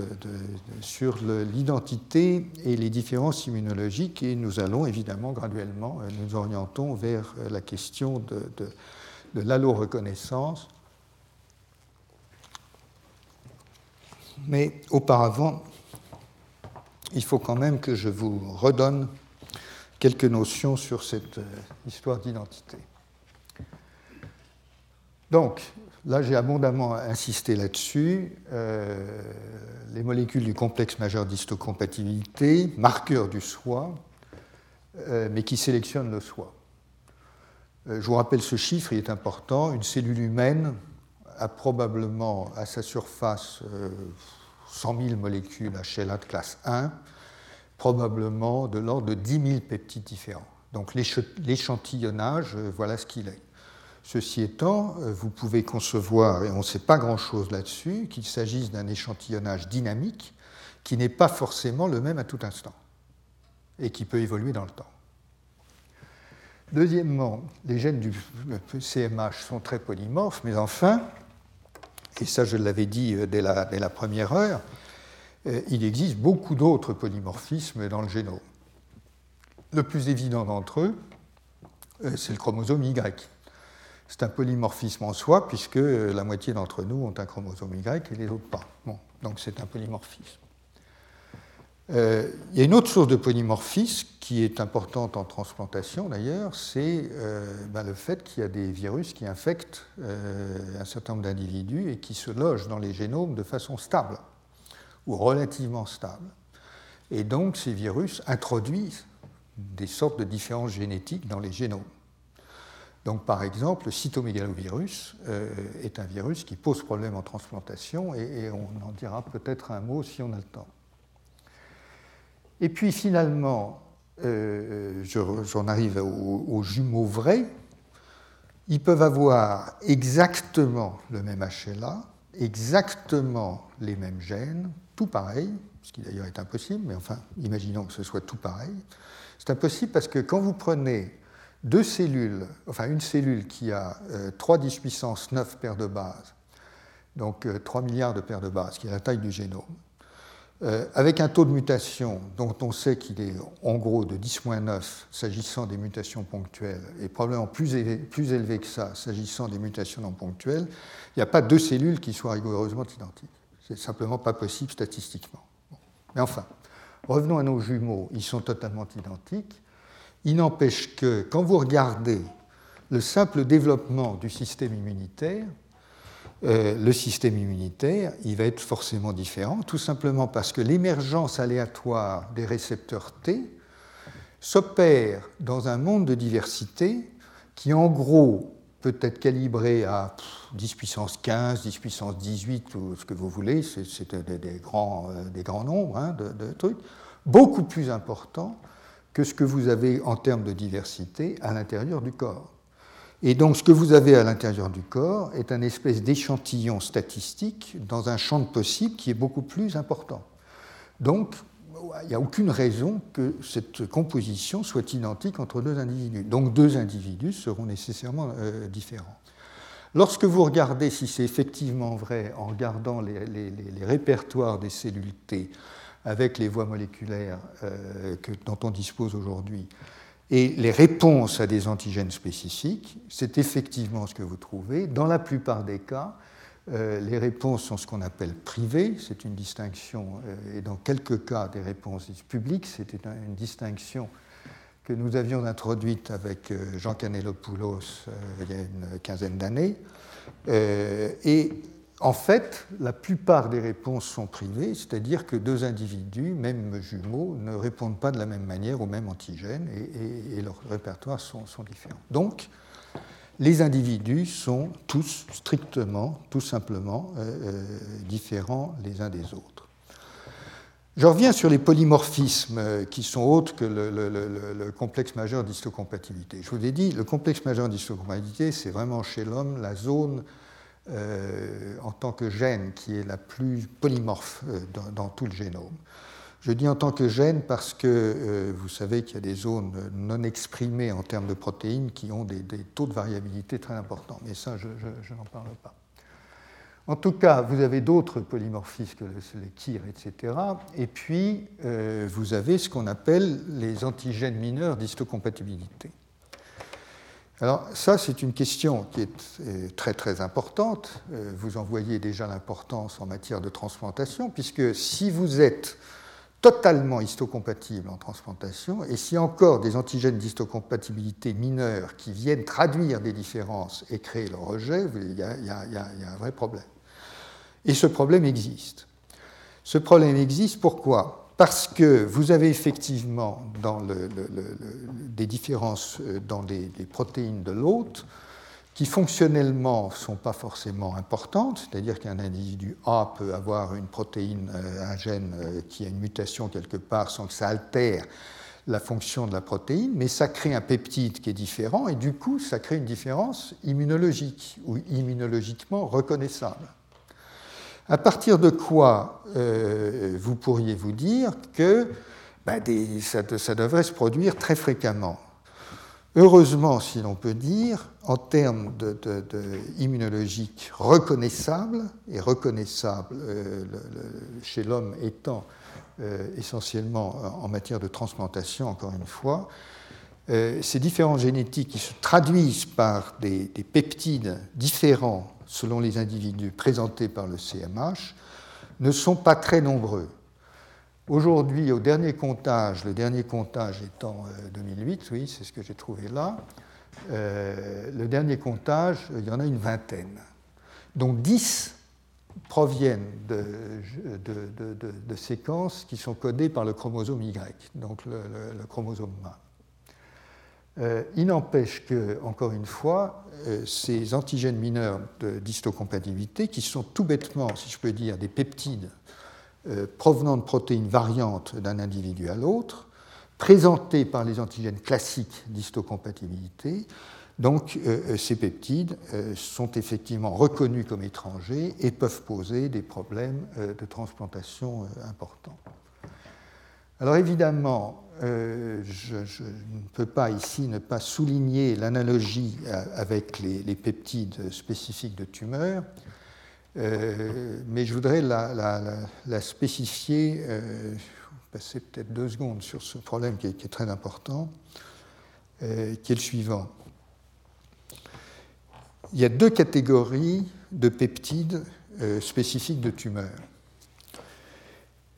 sur 0.82 1.18
l'édentité 1.24 2.46
et 2.64 2.76
les 2.76 2.92
différences 2.92 3.48
immunologiques, 3.48 4.22
et 4.22 4.36
nous 4.36 4.60
allons 4.60 4.86
évidemment 4.86 5.32
graduellement 5.32 6.00
euh, 6.02 6.10
nous 6.22 6.36
orientons 6.36 6.94
vers 6.94 7.34
euh, 7.40 7.50
la 7.50 7.62
question 7.62 8.20
de, 8.20 8.52
de 8.58 9.42
l'allo-reconnaissance. 9.42 10.68
Mais 14.48 14.80
auparavant, 14.92 15.64
il 17.14 17.24
faut 17.24 17.40
quand 17.40 17.56
même 17.56 17.80
que 17.80 17.96
je 17.96 18.10
vous 18.10 18.40
redonne 18.58 19.08
quelques 19.98 20.26
notions 20.26 20.76
sur 20.76 21.04
cette 21.04 21.40
histoire 21.88 22.20
d'identité. 22.20 22.78
Donc, 25.32 25.62
Là, 26.06 26.22
j'ai 26.22 26.36
abondamment 26.36 26.96
insisté 26.96 27.56
là-dessus. 27.56 28.36
Euh, 28.52 29.22
les 29.94 30.04
molécules 30.04 30.44
du 30.44 30.54
complexe 30.54 31.00
majeur 31.00 31.26
d'histocompatibilité, 31.26 32.74
marqueurs 32.78 33.30
du 33.30 33.40
soi, 33.40 33.96
euh, 35.08 35.30
mais 35.32 35.44
qui 35.44 35.56
sélectionnent 35.56 36.12
le 36.12 36.20
soi. 36.20 36.54
Euh, 37.88 38.02
je 38.02 38.06
vous 38.06 38.16
rappelle 38.16 38.42
ce 38.42 38.58
chiffre, 38.58 38.92
il 38.92 38.98
est 38.98 39.10
important. 39.10 39.72
Une 39.72 39.84
cellule 39.84 40.20
humaine 40.20 40.74
a 41.38 41.48
probablement 41.48 42.52
à 42.58 42.66
sa 42.66 42.82
surface 42.82 43.64
100 44.68 45.02
000 45.08 45.16
molécules 45.20 45.72
HLA 45.72 46.18
de 46.18 46.26
classe 46.26 46.58
1, 46.66 46.92
probablement 47.78 48.68
de 48.68 48.78
l'ordre 48.78 49.08
de 49.08 49.14
10 49.14 49.48
000 49.48 49.60
peptides 49.62 50.04
différents. 50.04 50.46
Donc 50.74 50.96
l'échantillonnage, 50.96 52.56
voilà 52.56 52.98
ce 52.98 53.06
qu'il 53.06 53.30
est. 53.30 53.42
Ceci 54.04 54.42
étant, 54.42 54.98
euh, 55.00 55.14
vous 55.14 55.30
pouvez 55.30 55.64
concevoir, 55.64 56.44
et 56.44 56.52
on 56.52 56.58
ne 56.58 56.64
sait 56.64 56.80
pas 56.80 56.98
grand-chose 56.98 57.50
là-dessus, 57.52 58.08
qu'il 58.10 58.26
s'agisse 58.26 58.70
d'un 58.70 58.88
échantillonnage 58.88 59.70
dynamique 59.70 60.34
qui 60.84 60.98
n'est 60.98 61.10
pas 61.10 61.30
forcément 61.30 61.88
le 61.88 62.02
même 62.02 62.18
à 62.18 62.26
tout 62.26 62.40
instant 62.44 62.74
et 63.80 63.90
qui 63.90 64.04
peut 64.04 64.20
évoluer 64.20 64.52
dans 64.52 64.66
le 64.66 64.70
temps. 64.70 64.90
Deuxièmement, 66.74 67.42
les 67.66 67.80
gènes 67.80 68.00
du 68.00 68.14
CMH 68.80 69.36
sont 69.48 69.60
très 69.60 69.80
polymorphes, 69.80 70.42
mais 70.44 70.56
enfin, 70.56 71.02
et 72.20 72.26
ça 72.26 72.44
je 72.44 72.58
l'avais 72.58 72.86
dit 72.86 73.16
euh, 73.16 73.26
dès 73.26 73.42
la, 73.42 73.90
première 73.90 74.34
heure, 74.34 74.62
euh, 75.48 75.62
il 75.70 75.84
existe 75.86 76.18
beaucoup 76.18 76.56
d'autres 76.56 76.92
polymorphismes 76.92 77.88
dans 77.88 78.02
le 78.02 78.10
génome. 78.10 78.40
Le 79.72 79.84
plus 79.84 80.10
évident 80.10 80.44
d'entre 80.44 80.82
eux, 80.82 80.96
c'est 82.18 82.34
le 82.34 82.38
chromosome 82.38 82.84
Y. 82.84 83.30
C'est 84.08 84.24
un 84.24 84.30
polymorphisme 84.30 85.06
en 85.06 85.14
soi, 85.14 85.48
puisque 85.48 85.76
la 85.76 86.24
moitié 86.24 86.54
d'entre 86.54 86.84
nous 86.84 87.06
ont 87.06 87.14
un 87.18 87.26
chromosome 87.26 87.76
Y 87.76 88.12
et 88.12 88.16
les 88.16 88.28
autres 88.28 88.48
pas. 88.50 88.62
Bon, 88.86 89.00
donc 89.22 89.40
c'est 89.40 89.60
un 89.60 89.66
polymorphisme. 89.66 90.40
Euh, 91.90 92.32
il 92.54 92.60
y 92.60 92.62
a 92.62 92.64
une 92.64 92.74
autre 92.74 92.90
source 92.90 93.08
de 93.08 93.18
polymorphisme 93.18 94.08
qui 94.22 94.42
est 94.42 94.62
importante 94.62 95.18
en 95.18 95.26
transplantation 95.26 96.08
d'ailleurs, 96.08 96.56
c'est 96.56 97.10
euh, 97.12 97.66
ben, 97.68 97.84
le 97.84 97.94
fait 97.94 98.24
qu'il 98.24 98.42
y 98.42 98.46
a 98.46 98.50
des 98.50 98.72
virus 98.72 99.14
qui 99.14 99.26
infectent 99.26 99.86
euh, 100.00 100.80
un 100.80 100.86
certain 100.86 101.14
nombre 101.14 101.24
d'individus 101.24 101.92
et 101.92 101.98
qui 101.98 102.14
se 102.14 102.32
logent 102.32 102.70
dans 102.70 102.80
les 102.80 102.94
génomes 102.94 103.36
de 103.36 103.44
façon 103.44 103.76
stable 103.78 104.18
ou 105.08 105.18
relativement 105.18 105.86
stable. 105.86 106.30
Et 107.12 107.26
donc 107.26 107.58
ces 107.58 107.74
virus 107.74 108.22
introduisent 108.28 109.06
des 109.58 109.88
sortes 109.88 110.18
de 110.18 110.24
différences 110.24 110.72
génétiques 110.72 111.28
dans 111.28 111.40
les 111.40 111.52
génomes. 111.52 111.84
Donc 113.06 113.26
par 113.26 113.44
exemple, 113.44 113.86
le 113.86 113.92
cytomégalovirus 113.92 115.18
est 115.84 116.00
un 116.00 116.06
virus 116.06 116.46
qui 116.46 116.56
pose 116.56 116.84
problème 116.84 117.16
en 117.16 117.22
transplantation 117.22 118.16
et 118.16 118.50
on 118.50 118.70
en 118.86 118.92
dira 118.94 119.22
peut-être 119.24 119.72
un 119.72 119.82
mot 119.82 120.04
si 120.04 120.22
on 120.22 120.32
a 120.32 120.38
le 120.38 120.44
temps. 120.44 120.68
Et 122.62 122.70
puis 122.70 122.94
finalement, 122.94 123.82
euh, 124.24 125.04
j'en 125.04 125.68
arrive 125.68 125.98
aux, 125.98 126.64
jumeaux 126.64 127.06
vrais. 127.06 127.46
Ils 128.68 128.80
peuvent 128.80 129.02
avoir 129.02 129.78
exactement 129.82 131.00
le 131.12 131.22
même 131.22 131.46
HLA, 131.46 132.02
exactement 132.34 133.68
les 133.82 133.96
mêmes 133.96 134.22
gènes, 134.22 134.72
tout 134.96 135.08
pareil, 135.08 135.52
ce 135.82 135.92
qui 135.92 136.02
d'ailleurs 136.02 136.26
est 136.26 136.40
impossible, 136.40 136.86
mais 136.88 136.96
enfin, 136.96 137.20
imaginons 137.38 137.84
que 137.84 137.92
ce 137.92 138.04
soit 138.04 138.22
tout 138.22 138.38
pareil. 138.38 138.74
C'est 139.38 139.50
impossible 139.50 139.92
parce 139.92 140.08
que 140.08 140.20
quand 140.20 140.40
vous 140.40 140.54
prenez 140.54 141.20
deux 141.64 141.84
cellules, 141.84 142.46
enfin 142.68 142.88
une 142.88 143.02
cellule 143.02 143.48
qui 143.48 143.72
a 143.72 143.98
3 144.38 144.58
10 144.58 144.80
puissance 144.80 145.32
9 145.32 145.58
paires 145.58 145.78
de 145.78 145.88
bases, 145.88 146.34
donc 147.16 147.48
3 147.64 147.82
euh, 147.82 147.86
milliards 147.86 148.14
de 148.14 148.22
paires 148.22 148.42
de 148.42 148.50
bases, 148.50 148.78
qui 148.78 148.88
est 148.88 148.92
la 148.92 149.00
taille 149.00 149.20
du 149.20 149.32
génome, 149.32 149.64
euh, 150.64 150.86
avec 150.94 151.20
un 151.20 151.28
taux 151.28 151.46
de 151.46 151.52
mutation 151.52 152.22
dont 152.38 152.56
on 152.62 152.72
sait 152.72 152.98
qu'il 152.98 153.20
est 153.20 153.34
en 153.64 153.76
gros 153.76 154.06
de 154.06 154.16
10-9 154.16 154.82
s'agissant 155.12 155.66
des 155.66 155.78
mutations 155.78 156.24
ponctuelles 156.24 156.84
et 157.02 157.10
probablement 157.10 157.48
plus 157.48 157.76
élevé, 157.76 158.60
que 158.60 158.68
ça 158.68 158.96
s'agissant 158.96 159.48
des 159.48 159.60
mutations 159.60 160.02
non 160.02 160.12
ponctuelles, 160.12 160.68
il 160.70 161.20
n'y 161.20 161.24
a 161.24 161.28
pas 161.28 161.42
deux 161.42 161.60
cellules 161.60 162.00
qui 162.00 162.14
soient 162.14 162.34
rigoureusement 162.34 162.84
identiques. 162.84 163.30
C'est 163.68 163.78
simplement 163.78 164.18
pas 164.18 164.34
possible 164.34 164.72
statistiquement. 164.72 165.44
Mais 166.16 166.22
enfin, 166.22 166.46
revenons 167.08 167.40
à 167.40 167.44
nos 167.44 167.60
jumeaux, 167.60 168.10
ils 168.14 168.24
sont 168.24 168.42
totalement 168.42 168.88
identiques. 168.98 169.62
Il 170.26 170.38
n'empêche 170.38 170.96
que 170.96 171.22
quand 171.30 171.44
vous 171.44 171.58
regardez 171.58 172.22
le 172.90 173.02
simple 173.02 173.46
développement 173.46 174.16
du 174.16 174.30
système 174.30 174.74
immunitaire, 174.74 175.46
euh, 176.46 176.78
le 176.78 176.94
système 176.94 177.38
immunitaire, 177.38 178.14
il 178.26 178.36
va 178.36 178.44
être 178.44 178.60
forcément 178.60 179.14
différent, 179.14 179.62
tout 179.66 179.78
simplement 179.78 180.28
parce 180.28 180.52
que 180.52 180.62
l'émergence 180.62 181.40
aléatoire 181.40 182.32
des 182.36 182.46
récepteurs 182.46 183.14
T 183.14 183.50
s'opère 184.42 185.30
dans 185.40 185.70
un 185.70 185.78
monde 185.78 186.06
de 186.06 186.16
diversité 186.16 187.10
qui, 187.56 187.72
en 187.72 187.88
gros, 187.88 188.58
peut 188.82 188.98
être 189.02 189.20
calibré 189.20 189.86
à 189.86 190.16
10 190.56 190.76
puissance 190.76 191.18
15, 191.18 191.64
10 191.64 191.78
puissance 191.80 192.18
18, 192.18 192.76
ou 192.76 192.96
ce 192.98 193.06
que 193.06 193.14
vous 193.14 193.30
voulez, 193.30 193.64
c'est 193.64 194.14
des, 194.14 194.60
grands, 194.60 195.10
euh, 195.12 195.30
des 195.30 195.44
grands 195.44 195.64
nombres 195.64 195.96
hein, 195.96 196.12
de, 196.12 196.30
de 196.30 196.52
trucs, 196.52 196.78
beaucoup 197.26 197.64
plus 197.64 197.90
important 197.90 198.60
que 199.14 199.24
ce 199.24 199.34
que 199.34 199.44
vous 199.44 199.68
avez 199.68 200.02
en 200.02 200.16
termes 200.16 200.44
de 200.44 200.54
diversité 200.54 201.36
à 201.42 201.54
l'intérieur 201.54 202.02
du 202.02 202.12
corps. 202.12 202.52
Et 203.22 203.36
donc 203.36 203.56
ce 203.56 203.64
que 203.64 203.72
vous 203.72 203.94
avez 203.94 204.16
à 204.16 204.24
l'intérieur 204.24 204.70
du 204.70 204.82
corps 204.82 205.32
est 205.34 205.52
un 205.52 205.62
espèce 205.62 206.04
d'échantillon 206.04 206.80
statistique 206.80 207.78
dans 207.88 208.10
un 208.10 208.18
champ 208.18 208.40
de 208.40 208.46
possibles 208.46 208.96
qui 208.96 209.12
est 209.12 209.16
beaucoup 209.16 209.44
plus 209.44 209.78
important. 209.78 210.24
Donc 211.00 211.36
il 212.04 212.10
n'y 212.10 212.16
a 212.16 212.20
aucune 212.20 212.50
raison 212.50 213.02
que 213.14 213.36
cette 213.42 213.88
composition 213.88 214.64
soit 214.64 214.94
identique 214.94 215.40
entre 215.40 215.62
deux 215.62 215.78
individus. 215.78 216.24
Donc 216.24 216.54
deux 216.54 216.78
individus 216.78 217.34
seront 217.34 217.66
nécessairement 217.66 218.30
euh, 218.38 218.68
différents. 218.68 219.18
Lorsque 219.96 220.26
vous 220.26 220.44
regardez 220.44 220.90
si 220.90 221.08
c'est 221.08 221.24
effectivement 221.24 221.96
vrai 221.96 222.34
en 222.36 222.46
regardant 222.46 223.00
les, 223.00 223.20
répertoires 223.82 224.58
des 224.58 224.72
cellules 224.72 225.14
T 225.28 225.52
avec 226.06 226.38
les 226.38 226.48
voies 226.48 226.66
moléculaires 226.66 227.40
euh, 227.64 228.16
dont 228.46 228.58
on 228.64 228.72
dispose 228.72 229.16
aujourd'hui, 229.16 229.68
et 230.30 230.50
les 230.50 230.72
réponses 230.72 231.40
à 231.40 231.48
des 231.48 231.68
antigènes 231.68 232.12
spécifiques, 232.12 232.98
c'est 233.10 233.38
effectivement 233.38 234.08
ce 234.08 234.16
que 234.16 234.24
vous 234.24 234.38
trouvez. 234.38 234.88
Dans 234.88 235.06
la 235.06 235.20
plupart 235.20 235.64
des 235.64 235.80
cas, 235.80 236.16
euh, 236.72 237.00
les 237.02 237.18
réponses 237.18 237.64
sont 237.64 237.78
ce 237.78 237.86
qu'on 237.86 238.02
appelle 238.02 238.34
privées, 238.34 238.96
c'est 238.98 239.26
une 239.26 239.36
distinction, 239.36 240.22
euh, 240.26 240.58
et 240.58 240.62
dans 240.62 240.78
quelques 240.78 241.26
cas 241.26 241.50
des 241.50 241.62
réponses 241.62 242.08
publiques, 242.28 242.66
c'était 242.66 243.00
une 243.28 243.36
distinction 243.36 244.10
que 244.86 244.94
nous 244.94 245.16
avions 245.16 245.46
introduite 245.46 246.12
avec 246.12 246.52
Jean 246.78 246.94
Canelopoulos 246.94 248.06
il 248.42 248.52
y 248.52 248.54
a 248.54 248.62
une 248.64 249.00
quinzaine 249.00 249.38
d'années. 249.38 249.78
et 250.46 251.54
en 252.04 252.14
fait, 252.14 252.68
la 252.82 252.92
plupart 252.92 253.50
des 253.50 253.62
réponses 253.62 254.04
sont 254.04 254.28
privées, 254.28 254.76
c'est-à-dire 254.76 255.26
que 255.26 255.38
deux 255.38 255.64
individus, 255.64 256.34
même 256.34 256.82
jumeaux, 256.82 257.38
ne 257.40 257.56
répondent 257.56 257.98
pas 257.98 258.12
de 258.12 258.20
la 258.20 258.26
même 258.26 258.44
manière 258.44 258.82
au 258.82 258.86
même 258.86 259.08
antigène 259.08 259.70
et, 260.38 260.42
leurs 260.42 260.60
répertoires 260.70 261.22
sont, 261.22 261.46
différents. 261.66 262.00
Donc, 262.12 262.50
les 263.40 263.62
individus 263.62 264.26
sont 264.26 264.70
tous 264.86 265.26
strictement, 265.32 266.20
tout 266.30 266.42
simplement, 266.42 267.14
euh, 267.18 267.54
euh, 267.54 267.66
différents 268.08 268.76
les 268.84 269.00
uns 269.02 269.10
des 269.10 269.34
autres. 269.34 269.70
Je 270.98 271.08
reviens 271.08 271.32
sur 271.32 271.50
les 271.50 271.58
polymorphismes 271.58 272.58
euh, 272.58 272.86
qui 272.86 273.02
sont 273.02 273.22
autres 273.22 273.56
que 273.56 273.66
le, 273.66 273.90
le 273.90 274.72
complexe 274.72 275.16
majeur 275.16 275.46
d'histocompatibilité. 275.46 276.42
Je 276.44 276.50
vous 276.52 276.64
ai 276.66 276.74
dit, 276.74 276.92
le 276.92 277.06
complexe 277.06 277.46
majeur 277.46 277.70
d'histocompatibilité, 277.70 278.52
c'est 278.52 278.72
vraiment 278.72 279.04
chez 279.04 279.24
l'homme 279.24 279.62
la 279.62 279.74
zone 279.74 280.24
euh, 280.90 281.78
en 281.82 281.92
tant 281.92 282.12
que 282.12 282.30
gène 282.30 282.74
qui 282.74 282.98
est 282.98 283.08
la 283.08 283.16
plus 283.16 283.70
polymorphe 283.80 284.44
euh, 284.50 284.60
dans, 284.92 285.08
tout 285.08 285.24
le 285.26 285.32
génome. 285.32 285.78
Je 286.42 286.52
dis 286.52 286.68
en 286.68 286.76
tant 286.76 286.92
que 286.92 287.08
gène 287.08 287.42
parce 287.42 287.74
que 287.74 287.88
euh, 287.88 288.54
vous 288.54 288.68
savez 288.68 289.04
qu'il 289.04 289.16
y 289.16 289.18
a 289.18 289.22
des 289.22 289.34
zones 289.34 289.72
non 289.94 290.24
exprimées 290.24 290.92
en 290.92 291.02
termes 291.02 291.28
de 291.28 291.36
protéines 291.36 291.90
qui 291.92 292.12
ont 292.12 292.26
des, 292.26 292.44
taux 292.76 292.86
de 292.86 292.92
variabilité 292.92 293.60
très 293.60 293.76
importants, 293.76 294.20
mais 294.26 294.34
ça, 294.34 294.58
je, 294.58 294.68
n'en 295.14 295.24
parle 295.24 295.56
pas. 295.64 295.74
En 296.88 296.98
tout 296.98 297.14
cas, 297.14 297.42
vous 297.42 297.62
avez 297.62 297.80
d'autres 297.80 298.20
polymorphismes 298.20 298.98
que 298.98 299.06
les 299.40 299.52
KIR, 299.56 299.84
etc. 299.88 300.34
Et 300.76 300.88
puis, 300.88 301.48
vous 302.10 302.34
avez 302.34 302.58
ce 302.58 302.68
qu'on 302.68 302.88
appelle 302.88 303.42
les 303.48 303.86
antigènes 303.86 304.36
mineurs 304.36 304.76
d'histocompatibilité. 304.76 305.92
Alors 307.42 307.68
ça, 307.74 307.98
c'est 307.98 308.22
une 308.22 308.32
question 308.32 308.86
qui 308.92 309.02
est 309.02 309.76
très 309.76 309.94
très 309.94 310.22
importante. 310.22 311.02
Euh, 311.12 311.32
vous 311.36 311.58
en 311.58 311.64
voyez 311.64 312.00
déjà 312.00 312.28
l'importance 312.28 313.02
en 313.02 313.06
matière 313.06 313.42
de 313.42 313.50
transplantation, 313.50 314.30
puisque 314.30 314.74
si 314.76 315.10
vous 315.10 315.42
êtes 315.42 315.78
totalement 316.42 317.02
histocompatible 317.02 317.90
en 317.90 317.98
transplantation, 317.98 318.84
et 318.84 318.98
si 318.98 319.18
encore 319.18 319.62
des 319.62 319.76
antigènes 319.76 320.18
d'histocompatibilité 320.18 321.34
mineurs 321.34 321.96
qui 321.96 322.12
viennent 322.12 322.44
traduire 322.44 323.00
des 323.00 323.14
différences 323.14 323.86
et 323.90 324.00
créer 324.00 324.28
le 324.28 324.36
rejet, 324.36 324.86
il 324.96 325.18
y, 325.18 325.24
a, 325.24 325.38
il 325.38 325.46
y 325.46 325.50
a 325.50 326.12
un 326.12 326.18
vrai 326.18 326.34
problème. 326.34 326.64
Et 327.66 327.74
ce 327.74 327.88
problème 327.88 328.26
existe. 328.26 328.88
Ce 329.64 329.78
problème 329.78 330.18
existe 330.18 330.60
pourquoi? 330.60 331.23
Parce 331.38 331.68
que 331.68 332.04
vous 332.06 332.32
avez 332.32 332.50
effectivement 332.50 333.44
des 335.16 335.28
différences 335.28 335.98
euh, 336.02 336.20
dans 336.20 336.42
les, 336.44 336.70
protéines 336.92 337.44
de 337.44 337.52
l'hôte 337.52 338.06
qui 338.74 338.86
fonctionnellement 338.86 339.90
ne 339.90 339.94
sont 339.94 340.16
pas 340.16 340.34
forcément 340.34 340.96
importantes, 340.96 341.60
c'est-à-dire 341.70 342.00
qu'un 342.00 342.18
individu 342.18 342.76
A 342.86 343.14
peut 343.18 343.34
avoir 343.34 343.76
une 343.76 343.86
protéine, 343.86 344.52
euh, 344.54 344.92
un 344.92 344.98
gène 344.98 345.36
euh, 345.36 345.62
qui 345.70 345.86
a 345.86 345.90
une 345.90 346.00
mutation 346.00 346.48
quelque 346.48 346.78
part 346.78 347.10
sans 347.10 347.28
que 347.28 347.34
ça 347.34 347.48
altère 347.48 348.06
la 348.66 348.80
fonction 348.80 349.28
de 349.28 349.34
la 349.34 349.42
protéine, 349.42 349.92
mais 349.94 350.08
ça 350.08 350.28
crée 350.28 350.56
un 350.56 350.62
peptide 350.62 351.20
qui 351.20 351.30
est 351.30 351.34
différent 351.34 351.88
et 351.88 351.96
du 351.96 352.14
coup 352.14 352.40
ça 352.40 352.60
crée 352.60 352.78
une 352.78 352.86
différence 352.86 353.54
immunologique 353.64 354.58
ou 354.66 354.78
immunologiquement 354.90 355.86
reconnaissable. 355.86 356.68
À 357.90 357.98
partir 357.98 358.40
de 358.40 358.50
quoi 358.50 359.23
vous 359.34 360.36
pourriez 360.36 360.76
vous 360.76 360.92
dire 360.92 361.32
que 361.54 361.88
ben, 362.46 362.62
ça, 363.02 363.56
devrait 363.56 363.84
se 363.84 363.92
produire 363.92 364.36
très 364.36 364.56
fréquemment. 364.56 365.20
Heureusement, 366.16 366.80
si 366.80 367.02
l'on 367.02 367.16
peut 367.16 367.34
dire, 367.34 367.90
en 368.04 368.18
termes 368.18 368.76
de, 368.78 368.96
reconnaissables, 370.72 371.84
et 372.08 372.20
reconnaissables 372.20 373.16
chez 374.44 374.64
l'homme 374.64 374.94
étant 375.02 375.46
essentiellement 376.38 377.16
en 377.42 377.48
matière 377.48 377.80
de 377.80 377.88
transplantation, 377.88 378.70
encore 378.70 378.94
une 378.94 379.08
fois, 379.08 379.48
euh, 380.30 380.62
ces 380.62 380.80
différences 380.80 381.22
génétiques 381.22 381.70
qui 381.70 381.80
se 381.80 381.92
traduisent 382.00 382.66
par 382.66 383.16
des, 383.20 383.50
peptides 383.74 384.40
différents 384.56 385.30
selon 385.46 385.82
les 385.82 385.98
individus 385.98 386.52
présentés 386.52 387.10
par 387.10 387.28
le 387.28 387.38
CMH 387.38 388.16
ne 388.84 388.92
sont 388.92 389.16
pas 389.16 389.36
très 389.36 389.62
nombreux. 389.62 390.10
Aujourd'hui, 391.08 391.72
au 391.72 391.80
dernier 391.80 392.14
comptage, 392.14 392.86
le 392.86 392.94
dernier 392.94 393.24
comptage 393.24 393.82
étant 393.82 394.26
2008, 394.54 395.02
euh, 395.02 395.06
oui, 395.12 395.28
c'est 395.28 395.44
ce 395.44 395.52
que 395.52 395.64
j'ai 395.64 395.74
trouvé 395.74 396.08
là, 396.10 396.38
euh, 397.12 397.92
le 397.92 398.08
dernier 398.08 398.38
comptage, 398.38 399.08
il 399.18 399.26
y 399.26 399.32
en 399.32 399.40
a 399.40 399.46
une 399.46 399.58
vingtaine. 399.58 400.20
Donc 400.96 401.22
10 401.22 401.76
proviennent 402.50 403.08
de, 403.28 405.16
séquences 405.16 405.86
qui 405.86 405.98
sont 405.98 406.14
codées 406.14 406.50
par 406.50 406.66
le 406.66 406.74
chromosome 406.74 407.22
Y, 407.22 407.72
donc 407.76 408.06
le, 408.06 408.22
chromosome 408.70 409.14
mâle. 409.22 409.34
Euh, 410.80 411.04
il 411.16 411.28
n'empêche 411.28 411.86
que, 411.86 412.20
encore 412.24 412.52
une 412.52 412.66
fois, 412.66 413.26
euh, 413.48 413.66
ces 413.66 414.14
antigènes 414.14 414.58
mineurs 414.58 415.00
d'histocompatibilité, 415.20 416.48
qui 416.48 416.62
sont 416.62 416.84
tout 416.84 417.04
bêtement, 417.04 417.56
si 417.56 417.70
je 417.70 417.78
peux 417.78 417.92
dire, 417.92 418.18
des 418.18 418.28
peptides 418.28 418.90
euh, 419.68 419.86
provenant 419.98 420.36
de 420.38 420.42
protéines 420.42 420.88
variantes 420.88 421.56
d'un 421.56 421.80
individu 421.80 422.30
à 422.30 422.36
l'autre, 422.36 422.88
présentés 423.38 424.06
par 424.06 424.24
les 424.24 424.40
antigènes 424.40 424.80
classiques 424.80 425.44
d'histocompatibilité, 425.48 426.88
donc 427.40 427.80
ces 428.16 428.36
peptides 428.36 428.96
sont 429.36 429.72
effectivement 429.72 430.36
reconnus 430.36 430.86
comme 430.88 431.02
étrangers 431.02 431.74
et 431.80 431.90
peuvent 431.90 432.22
poser 432.22 432.70
des 432.70 432.84
problèmes 432.84 433.48
de 433.58 433.86
transplantation 433.86 434.86
importants. 435.10 435.58
Alors 437.00 437.16
évidemment, 437.16 438.03
euh, 438.22 438.84
je, 438.84 439.16
ne 439.16 439.82
peux 439.94 440.06
pas 440.06 440.30
ici 440.30 440.68
ne 440.68 440.78
pas 440.78 441.00
souligner 441.00 441.76
l'analogie 441.76 442.56
avec 442.96 443.40
les, 443.40 443.76
peptides 443.76 444.52
spécifiques 444.52 445.16
de 445.16 445.26
tumeurs, 445.26 445.84
euh, 446.78 447.60
mais 447.68 447.86
je 447.86 447.94
voudrais 447.94 448.22
la, 448.22 449.42
spécifier, 449.42 450.44
euh, 450.48 450.94
passer 451.52 451.80
peut-être 451.80 452.14
deux 452.14 452.30
secondes 452.30 452.62
sur 452.62 452.84
ce 452.84 453.00
problème 453.00 453.38
qui 453.38 453.48
est, 453.48 453.72
très 453.72 453.90
important, 453.90 454.52
qui 455.60 455.66
est 455.66 456.16
le 456.16 456.16
suivant. 456.18 456.70
Il 459.14 459.20
y 459.20 459.26
a 459.26 459.30
deux 459.30 459.50
catégories 459.50 460.48
de 460.72 460.90
peptides 460.90 461.64
spécifiques 462.20 462.82
de 462.82 462.90
tumeurs. 462.90 463.30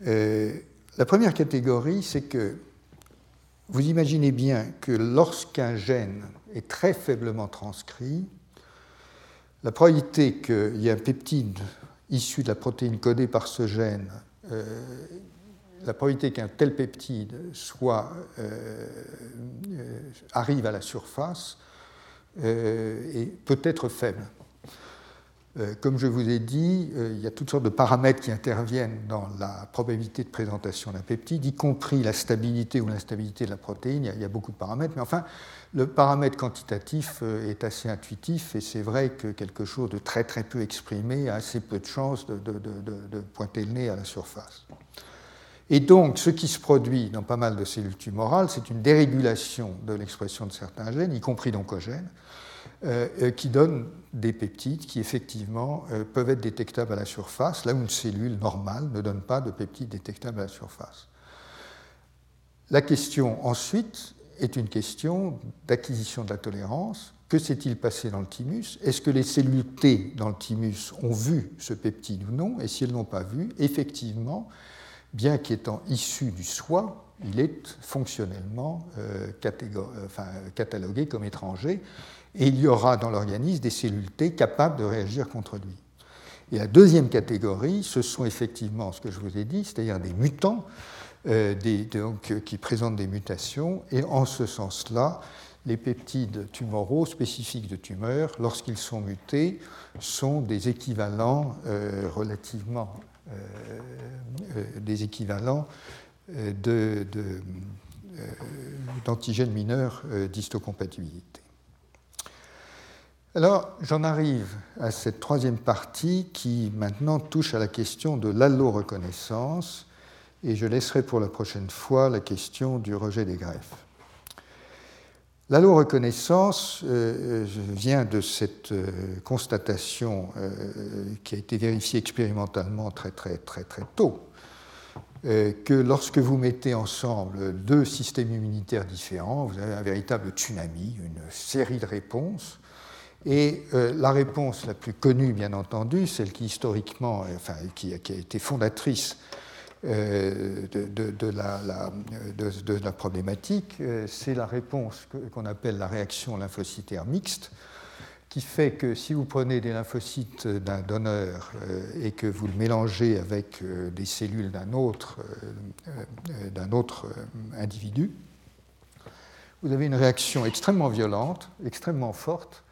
la 0.01 1.05
première 1.05 1.33
catégorie, 1.33 2.03
c'est 2.03 2.23
que 2.23 2.57
vous 3.69 3.88
imaginez 3.88 4.31
bien 4.31 4.67
que 4.81 4.91
lorsqu'un 4.91 5.75
gène 5.75 6.24
est 6.53 6.67
très 6.67 6.93
faiblement 6.93 7.48
transcrit, 7.48 8.25
la 9.63 9.72
probabilité 9.72 10.36
qu'il 10.36 10.77
y 10.77 10.88
ait 10.88 10.91
un 10.91 10.98
peptide 10.98 11.60
issu 12.10 12.43
de 12.43 12.50
la 12.50 12.55
protéine 12.55 13.00
codée 13.00 13.27
par 13.27 13.48
ce 13.48 13.65
gène, 13.65 14.12
euh, 14.51 14.63
la 15.86 15.93
probabilité 15.93 16.31
qu'un 16.31 16.48
tel 16.48 16.75
peptide 16.75 17.36
soit, 17.53 18.12
euh, 18.39 18.88
euh, 19.72 20.00
arrive 20.34 20.65
à 20.65 20.72
la 20.72 20.81
surface 20.81 21.57
est 22.38 23.31
peut-être 23.45 23.88
faible. 23.88 24.27
Euh, 25.57 25.73
comme 25.80 25.97
je 25.97 26.08
vous 26.08 26.27
ai 26.30 26.39
dit, 26.39 26.91
euh, 26.95 27.13
il 27.15 27.21
y 27.21 27.27
a 27.27 27.32
toutes 27.32 27.49
sortes 27.49 27.63
de 27.63 27.69
paramètres 27.69 28.19
qui 28.19 28.30
interviennent 28.30 29.08
dans 29.08 29.30
la 29.39 29.69
probabilité 29.71 30.25
de 30.25 30.30
présentation 30.30 30.91
d'un 30.91 30.99
peptide, 30.99 31.45
y 31.45 31.53
compris 31.53 32.03
la 32.03 32.12
stabilité 32.12 32.82
ou 32.82 32.88
l'instabilité 32.88 33.45
de 33.45 33.51
la 33.51 33.58
protéine. 33.58 34.12
Il 34.13 34.21
y, 34.21 34.25
a, 34.25 34.27
beaucoup 34.27 34.51
de 34.51 34.58
paramètres, 34.58 34.93
mais 34.97 35.01
enfin, 35.01 35.23
le 35.73 35.88
paramètre 35.88 36.36
quantitatif 36.36 37.19
euh, 37.21 37.49
est 37.49 37.63
assez 37.63 37.88
intuitif 37.88 38.53
et 38.56 38.62
c'est 38.62 38.82
vrai 38.82 39.12
que 39.12 39.30
quelque 39.30 39.63
chose 39.63 39.89
de 39.89 39.97
très 39.97 40.25
très 40.25 40.43
peu 40.43 40.62
exprimé 40.62 41.30
a 41.30 41.36
assez 41.36 41.62
peu 41.62 41.80
de 41.80 41.86
chances 41.86 42.27
de, 42.27 42.36
pointer 43.34 43.63
le 43.63 43.71
nez 43.71 43.89
à 43.89 43.95
la 43.95 44.03
surface. 44.03 44.65
Et 45.69 45.80
donc, 45.80 46.19
ce 46.19 46.30
qui 46.30 46.49
se 46.49 46.60
produit 46.60 47.10
dans 47.10 47.23
pas 47.23 47.38
mal 47.38 47.56
de 47.56 47.63
cellules 47.63 47.95
tumorales, 47.95 48.49
c'est 48.49 48.69
une 48.69 48.82
dérégulation 48.82 49.73
de 49.88 49.93
l'expression 49.93 50.45
de 50.45 50.51
certains 50.51 50.91
gènes, 50.91 51.13
y 51.13 51.21
compris 51.21 51.51
d'oncogènes, 51.51 52.10
qui 53.35 53.49
donnent 53.49 53.88
des 54.15 54.31
peptides 54.31 54.85
qui 54.85 54.99
effectivement 54.99 55.85
euh, 55.91 56.03
peuvent 56.05 56.29
être 56.29 56.41
détectables 56.41 56.93
à 56.93 56.95
la 56.95 57.05
surface, 57.05 57.65
là 57.65 57.73
où 57.73 57.81
une 57.81 57.89
cellule 57.89 58.38
normale 58.38 58.89
ne 58.91 59.01
donne 59.01 59.21
pas 59.21 59.41
de 59.41 59.51
peptides 59.51 59.89
détectables 59.89 60.39
à 60.39 60.43
la 60.43 60.49
surface. 60.49 61.09
La 62.69 62.81
question 62.81 63.45
ensuite 63.45 64.15
est 64.39 64.55
une 64.55 64.69
question 64.69 65.39
d'acquisition 65.67 66.23
de 66.23 66.29
la 66.29 66.38
tolérance. 66.38 67.13
Que 67.27 67.38
s'est-il 67.38 67.75
passé 67.75 68.09
dans 68.09 68.21
le 68.21 68.25
thymus? 68.25 68.79
Est-ce 68.81 69.01
que 69.01 69.11
les 69.11 69.23
cellules 69.23 69.65
T 69.65 70.13
dans 70.15 70.29
le 70.29 70.35
thymus 70.35 70.93
ont 71.03 71.13
vu 71.13 71.51
ce 71.57 71.73
peptide 71.73 72.23
ou 72.29 72.31
non? 72.31 72.59
Et 72.59 72.67
si 72.67 72.85
elles 72.85 72.91
n'ont 72.91 73.03
pas 73.03 73.23
vu, 73.23 73.49
effectivement, 73.59 74.47
bien 75.13 75.38
qu'étant 75.38 75.81
issu 75.88 76.31
du 76.31 76.43
soi, 76.43 77.05
il 77.23 77.39
est 77.39 77.67
fonctionnellement 77.81 78.88
catalogué 80.53 81.07
comme 81.07 81.23
étranger 81.23 81.81
et 82.38 82.48
il 82.48 82.60
y 82.60 82.67
aura 82.67 82.98
dans 82.98 83.10
l'organisme 83.10 83.62
des 83.62 83.69
cellules 83.69 84.12
T 84.12 84.34
capables 84.34 84.78
de 84.78 84.84
réagir 84.84 85.30
contre 85.30 85.56
lui. 85.56 85.76
Et 86.52 86.58
la 86.58 86.67
deuxième 86.67 87.10
catégorie, 87.10 87.84
ce 87.84 88.02
sont 88.02 88.26
effectivement 88.26 88.91
ce 88.91 89.02
que 89.02 89.10
je 89.10 89.19
vous 89.19 89.38
ai 89.38 89.45
dit, 89.45 89.63
c'est-à-dire 89.63 90.00
des 90.00 90.13
mutants 90.13 90.65
euh, 91.28 91.56
euh, 91.65 92.39
qui 92.45 92.58
présentent 92.58 92.98
des 92.98 93.08
mutations, 93.08 93.82
et 93.91 94.04
en 94.04 94.26
ce 94.26 94.45
sens-là, 94.45 95.21
les 95.65 95.78
peptides 95.78 96.52
tumoraux 96.52 97.08
spécifiques 97.08 97.67
de 97.67 97.76
tumeurs, 97.76 98.32
lorsqu'ils 98.39 98.78
sont 98.78 99.02
mutés, 99.02 99.60
sont 100.00 100.41
des 100.41 100.69
équivalents 100.69 101.56
euh, 101.65 102.08
relativement 102.13 102.93
des 104.78 105.02
équivalents 105.02 105.67
d'antigènes 109.04 109.52
mineurs 109.52 110.04
d'histocompatibilité. 110.32 111.41
Alors, 113.38 113.71
j'en 113.82 114.06
arrive 114.06 114.48
à 114.80 114.91
cette 114.91 115.19
troisième 115.19 115.58
partie 115.58 116.30
qui 116.32 116.71
maintenant 116.74 117.19
touche 117.19 117.54
à 117.54 117.60
la 117.60 117.67
question 117.67 118.15
de 118.15 118.30
l'allo-reconnaissance 118.30 119.88
et 120.41 120.56
je 120.56 120.65
laisserai 120.65 121.04
pour 121.04 121.19
la 121.19 121.28
prochaine 121.28 121.69
fois 121.69 122.10
la 122.10 122.21
question 122.21 122.80
du 122.80 122.95
rejet 122.95 123.26
des 123.26 123.36
greffes. 123.36 123.76
L'allo-reconnaissance 125.50 126.84
euh, 126.86 127.43
euh, 127.43 127.45
vient 127.74 128.06
de 128.06 128.21
cette 128.21 128.71
euh, 128.71 128.88
constatation 129.26 130.30
qui 131.26 131.36
a 131.36 131.38
été 131.38 131.58
vérifiée 131.58 132.00
expérimentalement 132.00 132.89
très 132.89 133.12
très 133.12 133.38
très 133.38 133.65
très 133.65 133.84
tôt, 133.98 134.30
que 135.24 135.74
lorsque 135.74 136.19
vous 136.19 136.38
mettez 136.38 136.74
ensemble 136.74 137.54
deux 137.54 137.84
systèmes 137.84 138.32
immunitaires 138.32 138.86
différents, 138.86 139.45
vous 139.45 139.60
avez 139.60 139.74
un 139.74 139.82
véritable 139.82 140.30
tsunami, 140.30 140.95
une 141.04 141.19
série 141.30 141.80
de 141.80 141.86
réponses 141.86 142.60
et 143.25 143.63
euh, 143.73 143.93
la 143.95 144.11
réponse 144.11 144.65
la 144.65 144.73
plus 144.75 144.93
connue, 144.93 145.33
bien 145.33 145.53
entendu, 145.53 146.05
celle 146.05 146.31
qui 146.31 146.45
historiquement, 146.45 147.23
euh, 147.23 147.35
enfin, 147.35 147.55
qui, 147.73 147.91
a 147.91 147.95
été 147.95 148.38
fondatrice 148.38 149.17
euh, 149.83 150.67
de, 150.67 151.29
la, 152.83 152.91
problématique, 152.91 153.81
c'est 154.07 154.35
la 154.35 154.45
réponse 154.45 155.07
qu'on 155.31 155.45
appelle 155.45 155.77
la 155.77 155.88
réaction 155.88 156.38
lymphocytaire 156.38 157.05
mixte, 157.05 157.51
qui 158.29 158.41
fait 158.41 158.71
que 158.71 158.95
si 158.95 159.13
vous 159.13 159.25
prenez 159.25 159.61
des 159.61 159.71
lymphocytes 159.71 160.47
d'un 160.47 160.81
donneur 160.81 161.51
et 162.01 162.11
que 162.11 162.27
vous 162.27 162.47
le 162.47 162.53
mélangez 162.53 163.17
avec 163.17 163.63
des 163.63 164.05
cellules 164.05 164.51
d'un 164.51 164.73
autre, 164.73 165.19
d'un 166.51 166.71
autre 166.71 167.07
individu, 167.57 168.11
vous 169.61 169.71
avez 169.71 169.85
une 169.85 169.95
réaction 169.95 170.45
extrêmement 170.45 170.89
violente, 170.89 171.49
extrêmement 171.63 172.11
forte, 172.11 172.64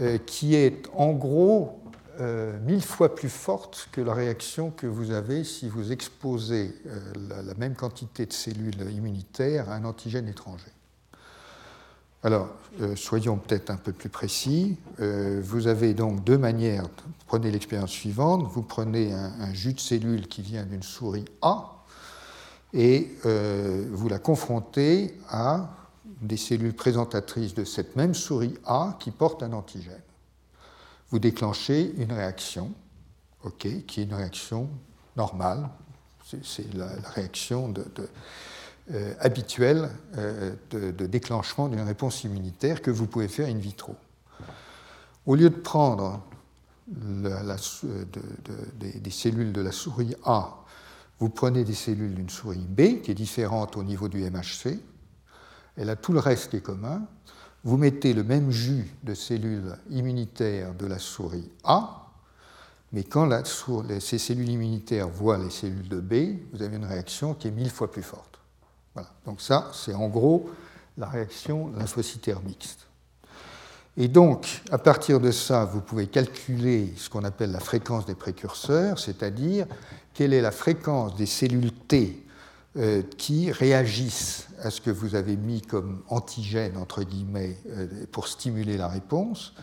euh, 0.00 0.18
qui 0.18 0.56
est 0.56 0.88
en 0.94 1.12
gros 1.12 1.80
euh, 2.18 2.58
mille 2.66 2.82
fois 2.82 3.14
plus 3.14 3.28
forte 3.28 3.88
que 3.92 4.00
la 4.00 4.12
réaction 4.12 4.72
que 4.72 4.88
vous 4.88 5.12
avez 5.12 5.44
si 5.44 5.68
vous 5.68 5.92
exposez 5.92 6.74
euh, 6.86 7.00
la, 7.46 7.54
même 7.54 7.76
quantité 7.76 8.26
de 8.26 8.32
cellules 8.32 8.90
immunitaires 8.90 9.70
à 9.70 9.76
un 9.76 9.84
antigène 9.84 10.26
étranger. 10.26 10.72
Alors, 12.24 12.48
soyons 12.96 13.36
peut-être 13.36 13.70
un 13.70 13.76
peu 13.76 13.92
plus 13.92 14.08
précis. 14.08 14.78
Vous 14.98 15.66
avez 15.66 15.92
donc 15.92 16.24
deux 16.24 16.38
manières. 16.38 16.86
Prenez 17.26 17.50
l'expérience 17.50 17.90
suivante. 17.90 18.48
Vous 18.50 18.62
prenez 18.62 19.12
un, 19.12 19.52
jus 19.52 19.74
de 19.74 19.80
cellule 19.80 20.26
qui 20.26 20.40
vient 20.40 20.64
d'une 20.64 20.82
souris 20.82 21.26
A 21.42 21.84
et 22.72 23.10
vous 23.22 24.08
la 24.08 24.18
confrontez 24.18 25.18
à 25.28 25.68
des 26.20 26.36
cellules 26.36 26.74
présentatrices 26.74 27.54
de 27.54 27.64
cette 27.64 27.96
même 27.96 28.14
souris 28.14 28.54
A 28.64 28.96
qui 29.00 29.10
porte 29.10 29.42
un 29.42 29.52
antigène. 29.52 30.00
Vous 31.10 31.18
déclenchez 31.18 31.92
une 31.96 32.12
réaction, 32.12 32.72
ok, 33.44 33.84
qui 33.86 34.00
est 34.00 34.04
une 34.04 34.14
réaction 34.14 34.68
normale. 35.16 35.68
C'est 36.42 36.72
la, 36.74 36.88
réaction 37.14 37.72
euh, 38.90 39.14
habituel 39.20 39.90
euh, 40.16 40.54
de, 40.70 41.06
déclenchement 41.06 41.68
d'une 41.68 41.82
réponse 41.82 42.24
immunitaire 42.24 42.82
que 42.82 42.90
vous 42.90 43.06
pouvez 43.06 43.28
faire 43.28 43.48
in 43.48 43.58
vitro. 43.58 43.94
Au 45.26 45.36
lieu 45.36 45.50
de 45.50 45.56
prendre 45.56 46.22
des, 46.88 47.30
cellules 49.10 49.52
de 49.52 49.60
la 49.60 49.72
souris 49.72 50.14
A, 50.24 50.64
vous 51.18 51.28
prenez 51.28 51.64
des 51.64 51.74
cellules 51.74 52.14
d'une 52.14 52.28
souris 52.28 52.58
B 52.58 53.00
qui 53.02 53.10
est 53.10 53.14
différente 53.14 53.76
au 53.76 53.82
niveau 53.82 54.08
du 54.08 54.18
MHC, 54.18 54.78
elle 55.76 55.90
a 55.90 55.96
tout 55.96 56.12
le 56.12 56.20
reste 56.20 56.50
qui 56.50 56.56
est 56.56 56.60
commun, 56.60 57.02
vous 57.64 57.76
mettez 57.76 58.12
le 58.12 58.24
même 58.24 58.50
jus 58.50 58.94
de 59.02 59.14
cellules 59.14 59.76
immunitaires 59.90 60.74
de 60.74 60.86
la 60.86 60.98
souris 60.98 61.50
A, 61.64 62.10
mais 62.92 63.02
quand 63.02 63.28
ces 64.00 64.18
cellules 64.18 64.50
immunitaires 64.50 65.08
voient 65.08 65.38
les 65.38 65.50
cellules 65.50 65.88
de 65.88 66.00
B, 66.00 66.38
vous 66.52 66.62
avez 66.62 66.76
une 66.76 66.84
réaction 66.84 67.34
qui 67.34 67.48
est 67.48 67.50
mille 67.50 67.70
fois 67.70 67.90
plus 67.90 68.02
forte. 68.02 68.38
Donc 69.26 69.40
ça, 69.40 69.70
c'est 69.72 69.94
en 69.94 70.08
gros 70.08 70.48
la 70.96 71.08
réaction 71.08 71.72
lymphocytaire 71.76 72.40
mixte. 72.42 72.86
Et 73.96 74.08
donc, 74.08 74.62
à 74.70 74.78
partir 74.78 75.20
de 75.20 75.30
ça, 75.30 75.64
vous 75.64 75.80
pouvez 75.80 76.06
calculer 76.06 76.92
ce 76.96 77.08
qu'on 77.08 77.24
appelle 77.24 77.52
la 77.52 77.60
fréquence 77.60 78.06
des 78.06 78.14
précurseurs, 78.14 78.98
c'est-à-dire 78.98 79.66
quelle 80.12 80.32
est 80.32 80.40
la 80.40 80.50
fréquence 80.50 81.16
des 81.16 81.26
cellules 81.26 81.72
T 81.72 82.23
euh, 82.76 83.02
qui 83.18 83.52
réagissent 83.52 84.48
à 84.60 84.68
ce 84.68 84.80
que 84.80 84.90
vous 84.90 85.14
avez 85.14 85.36
mis 85.36 85.62
comme 85.62 86.02
antigène, 86.08 86.76
entre 86.76 87.04
guillemets, 87.04 87.56
euh, 87.68 87.86
pour 88.10 88.26
stimuler 88.26 88.76
la 88.76 88.88
réponse. 88.88 89.54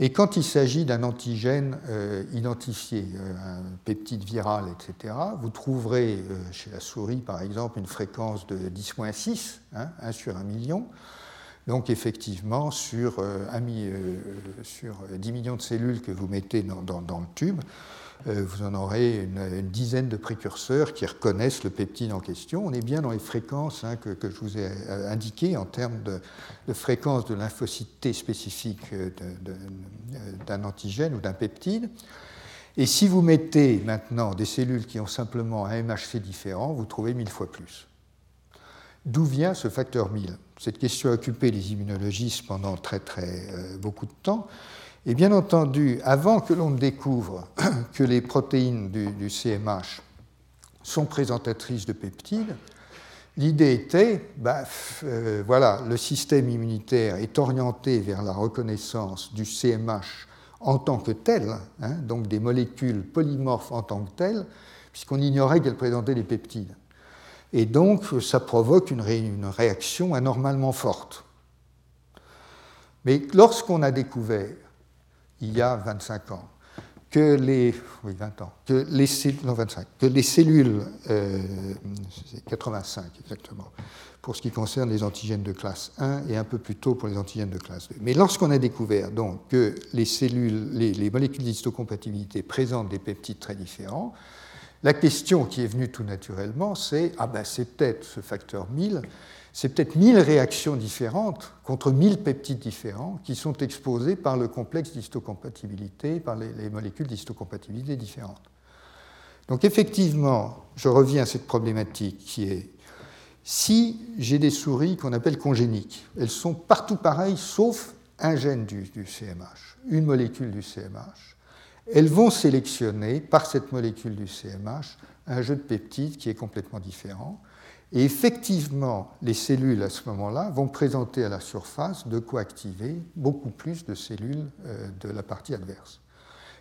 Et 0.00 0.10
quand 0.10 0.36
il 0.36 0.42
s'agit 0.42 0.84
d'un 0.84 1.04
antigène 1.04 1.78
euh, 1.88 2.24
identifié, 2.32 3.06
un 3.38 3.62
peptide 3.84 4.24
viral, 4.24 4.64
etc., 4.68 5.14
vous 5.40 5.50
trouverez 5.50 6.24
chez 6.50 6.72
la 6.72 6.80
souris, 6.80 7.18
par 7.18 7.40
exemple, 7.40 7.78
une 7.78 7.86
fréquence 7.86 8.48
de 8.48 8.56
10-6, 8.68 9.58
1 9.72 9.80
hein, 9.82 10.10
sur 10.10 10.36
1 10.36 10.42
million. 10.42 10.86
Donc 11.68 11.88
effectivement, 11.88 12.72
sur, 12.72 13.24
sur, 14.64 14.96
10 15.08 15.32
millions 15.32 15.54
de 15.54 15.62
cellules 15.62 16.02
que 16.02 16.10
vous 16.10 16.26
mettez 16.26 16.64
dans, 16.64 17.00
le 17.20 17.26
tube, 17.36 17.60
vous 18.26 18.62
en 18.62 18.74
aurez 18.74 19.24
une, 19.24 19.62
dizaine 19.70 20.08
de 20.08 20.16
précurseurs 20.16 20.92
qui 20.92 21.06
reconnaissent 21.06 21.64
le 21.64 21.70
peptide 21.70 22.12
en 22.12 22.20
question. 22.20 22.66
On 22.66 22.72
est 22.72 22.84
bien 22.84 23.00
dans 23.00 23.10
les 23.10 23.18
fréquences 23.18 23.84
hein, 23.84 23.96
que, 23.96 24.16
je 24.22 24.36
vous 24.40 24.58
ai 24.58 24.68
euh, 24.88 25.10
indiquées 25.10 25.56
en 25.56 25.64
termes 25.64 26.02
de, 26.02 26.20
fréquence 26.72 27.24
de 27.24 27.34
lymphocyte 27.34 28.12
spécifique 28.12 28.80
euh, 28.92 29.10
d'un 30.46 30.64
antigène 30.64 31.14
ou 31.14 31.20
d'un 31.20 31.32
peptide. 31.32 31.88
Et 32.76 32.86
si 32.86 33.08
vous 33.08 33.22
mettez 33.22 33.82
maintenant 33.84 34.34
des 34.34 34.44
cellules 34.44 34.86
qui 34.86 35.00
ont 35.00 35.06
simplement 35.06 35.66
un 35.66 35.82
MHC 35.82 36.16
différent, 36.16 36.72
vous 36.72 36.84
trouvez 36.84 37.14
mille 37.14 37.28
fois 37.28 37.50
plus. 37.50 37.88
D'où 39.06 39.24
vient 39.24 39.54
ce 39.54 39.68
facteur 39.68 40.10
1000 40.10 40.36
Cette 40.58 40.78
question 40.78 41.10
a 41.10 41.14
occupé 41.14 41.50
les 41.50 41.72
immunologistes 41.72 42.46
pendant 42.46 42.76
très 42.76 43.00
très 43.00 43.46
beaucoup 43.80 44.06
de 44.06 44.12
temps. 44.22 44.46
Et 45.06 45.14
bien 45.14 45.32
entendu, 45.32 45.98
avant 46.04 46.40
que 46.40 46.52
l'on 46.52 46.70
découvre 46.70 47.48
que 47.94 48.04
les 48.04 48.20
protéines 48.20 48.90
du, 48.90 49.30
CMH 49.30 50.02
sont 50.82 51.06
présentatrices 51.06 51.86
de 51.86 51.94
peptides, 51.94 52.54
l'idée 53.38 53.72
était, 53.72 54.30
bah, 54.36 54.64
euh, 55.04 55.42
voilà, 55.46 55.80
le 55.88 55.96
système 55.96 56.50
immunitaire 56.50 57.16
est 57.16 57.38
orienté 57.38 58.00
vers 58.00 58.22
la 58.22 58.32
reconnaissance 58.32 59.32
du 59.32 59.46
CMH 59.46 60.28
en 60.60 60.76
tant 60.76 60.98
que 60.98 61.12
tel, 61.12 61.56
hein, 61.80 61.94
donc 62.02 62.26
des 62.26 62.38
molécules 62.38 63.02
polymorphes 63.02 63.72
en 63.72 63.82
tant 63.82 64.04
que 64.04 64.10
telles, 64.10 64.46
puisqu'on 64.92 65.20
ignorait 65.22 65.60
qu'elles 65.60 65.78
présentaient 65.78 66.14
des 66.14 66.24
peptides. 66.24 66.76
Et 67.54 67.64
donc, 67.64 68.04
ça 68.20 68.38
provoque 68.38 68.90
une, 68.90 69.00
une 69.08 69.46
réaction 69.46 70.12
anormalement 70.12 70.72
forte. 70.72 71.24
Mais 73.06 73.22
lorsqu'on 73.32 73.82
a 73.82 73.90
découvert 73.90 74.50
il 75.40 75.56
y 75.56 75.62
a 75.62 75.76
25 75.76 76.30
ans, 76.32 76.48
que 77.10 77.34
les, 77.34 77.74
oui, 78.04 78.14
20 78.16 78.42
ans, 78.42 78.52
que 78.66 78.86
les, 78.88 79.06
non, 79.44 79.54
25, 79.54 79.86
que 79.98 80.06
les 80.06 80.22
cellules, 80.22 80.82
euh, 81.10 81.38
85 82.48 83.04
exactement, 83.20 83.72
pour 84.22 84.36
ce 84.36 84.42
qui 84.42 84.50
concerne 84.50 84.90
les 84.90 85.02
antigènes 85.02 85.42
de 85.42 85.52
classe 85.52 85.92
1 85.98 86.28
et 86.28 86.36
un 86.36 86.44
peu 86.44 86.58
plus 86.58 86.76
tôt 86.76 86.94
pour 86.94 87.08
les 87.08 87.16
antigènes 87.16 87.50
de 87.50 87.58
classe 87.58 87.88
2. 87.88 87.96
Mais 88.00 88.14
lorsqu'on 88.14 88.50
a 88.50 88.58
découvert 88.58 89.10
donc 89.10 89.48
que 89.48 89.74
les 89.92 90.04
cellules, 90.04 90.70
les, 90.72 90.92
les 90.92 91.10
molécules 91.10 91.42
d'histocompatibilité 91.42 92.42
présentent 92.42 92.90
des 92.90 92.98
peptides 92.98 93.40
très 93.40 93.56
différents, 93.56 94.14
la 94.82 94.94
question 94.94 95.44
qui 95.44 95.62
est 95.62 95.66
venue 95.66 95.90
tout 95.90 96.04
naturellement, 96.04 96.74
c'est 96.74 97.12
ah 97.18 97.26
ben 97.26 97.44
c'est 97.44 97.76
peut-être 97.76 98.04
ce 98.04 98.20
facteur 98.20 98.66
1000 98.70 99.02
c'est 99.52 99.70
peut-être 99.70 99.96
1000 99.96 100.18
réactions 100.18 100.76
différentes 100.76 101.52
contre 101.64 101.90
1000 101.90 102.18
peptides 102.18 102.58
différents 102.58 103.18
qui 103.24 103.34
sont 103.34 103.54
exposés 103.54 104.16
par 104.16 104.36
le 104.36 104.48
complexe 104.48 104.92
d'histocompatibilité, 104.92 106.20
par 106.20 106.36
les, 106.36 106.70
molécules 106.70 107.06
d'histocompatibilité 107.06 107.96
différentes. 107.96 108.42
Donc 109.48 109.64
effectivement, 109.64 110.64
je 110.76 110.88
reviens 110.88 111.22
à 111.22 111.26
cette 111.26 111.46
problématique 111.46 112.18
qui 112.18 112.44
est 112.44 112.70
si 113.42 113.98
j'ai 114.18 114.38
des 114.38 114.50
souris 114.50 114.96
qu'on 114.96 115.12
appelle 115.12 115.38
congéniques, 115.38 116.06
elles 116.18 116.30
sont 116.30 116.54
partout 116.54 116.96
pareilles 116.96 117.38
sauf 117.38 117.94
un 118.18 118.36
gène 118.36 118.66
du, 118.66 118.82
du, 118.82 119.06
CMH, 119.06 119.78
une 119.88 120.04
molécule 120.04 120.50
du 120.50 120.62
CMH, 120.62 121.36
elles 121.92 122.08
vont 122.08 122.30
sélectionner 122.30 123.20
par 123.20 123.46
cette 123.46 123.72
molécule 123.72 124.14
du 124.14 124.28
CMH 124.28 124.98
un 125.26 125.42
jeu 125.42 125.56
de 125.56 125.62
peptides 125.62 126.16
qui 126.16 126.28
est 126.28 126.34
complètement 126.34 126.78
différent. 126.78 127.40
Et 127.92 128.04
effectivement, 128.04 129.10
les 129.20 129.34
cellules 129.34 129.82
à 129.82 129.90
ce 129.90 130.08
moment-là 130.10 130.50
vont 130.50 130.68
présenter 130.68 131.24
à 131.24 131.28
la 131.28 131.40
surface 131.40 132.06
de 132.06 132.20
quoi 132.20 132.40
activer 132.40 132.96
beaucoup 133.16 133.50
plus 133.50 133.84
de 133.84 133.94
cellules 133.94 134.46
euh, 134.64 134.88
de 135.00 135.08
la 135.08 135.22
partie 135.22 135.54
adverse 135.54 136.00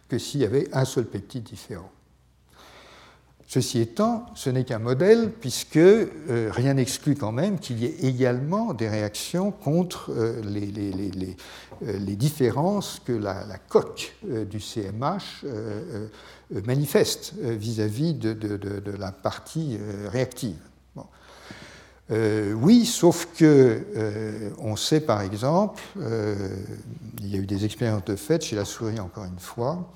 que 0.07 0.17
s'il 0.17 0.41
y 0.41 0.45
avait 0.45 0.67
un 0.73 0.85
seul 0.85 1.05
peptide 1.05 1.43
différent. 1.43 1.91
Ceci 3.47 3.79
étant, 3.79 4.25
ce 4.33 4.49
n'est 4.49 4.63
qu'un 4.63 4.79
modèle, 4.79 5.31
puisque 5.31 5.77
euh, 5.77 6.49
rien 6.51 6.75
n'exclut 6.75 7.15
quand 7.15 7.31
même 7.31 7.59
qu'il 7.59 7.77
y 7.79 7.85
ait 7.85 7.95
également 8.01 8.73
des 8.73 8.89
réactions 8.89 9.51
contre 9.51 10.11
euh, 10.11 10.41
les, 10.41 12.15
différences 12.15 13.01
que 13.05 13.11
la, 13.11 13.45
coque 13.69 14.15
du 14.23 14.59
CMH 14.59 15.45
manifeste 16.65 17.33
vis-à-vis 17.39 18.13
de, 18.15 18.91
la 18.97 19.11
partie 19.11 19.79
réactive. 20.11 20.57
Euh, 22.11 22.53
oui, 22.53 22.85
sauf 22.85 23.27
que 23.37 23.85
euh, 23.95 24.49
on 24.57 24.75
sait 24.75 25.01
par 25.01 25.21
exemple, 25.21 25.81
euh, 25.97 26.35
il 27.19 27.27
y 27.27 27.37
a 27.37 27.39
eu 27.39 27.45
des 27.45 27.65
expériences 27.65 28.05
de 28.05 28.15
fait 28.15 28.43
chez 28.43 28.55
la 28.55 28.65
souris 28.65 28.99
encore 28.99 29.25
une 29.25 29.39
fois, 29.39 29.91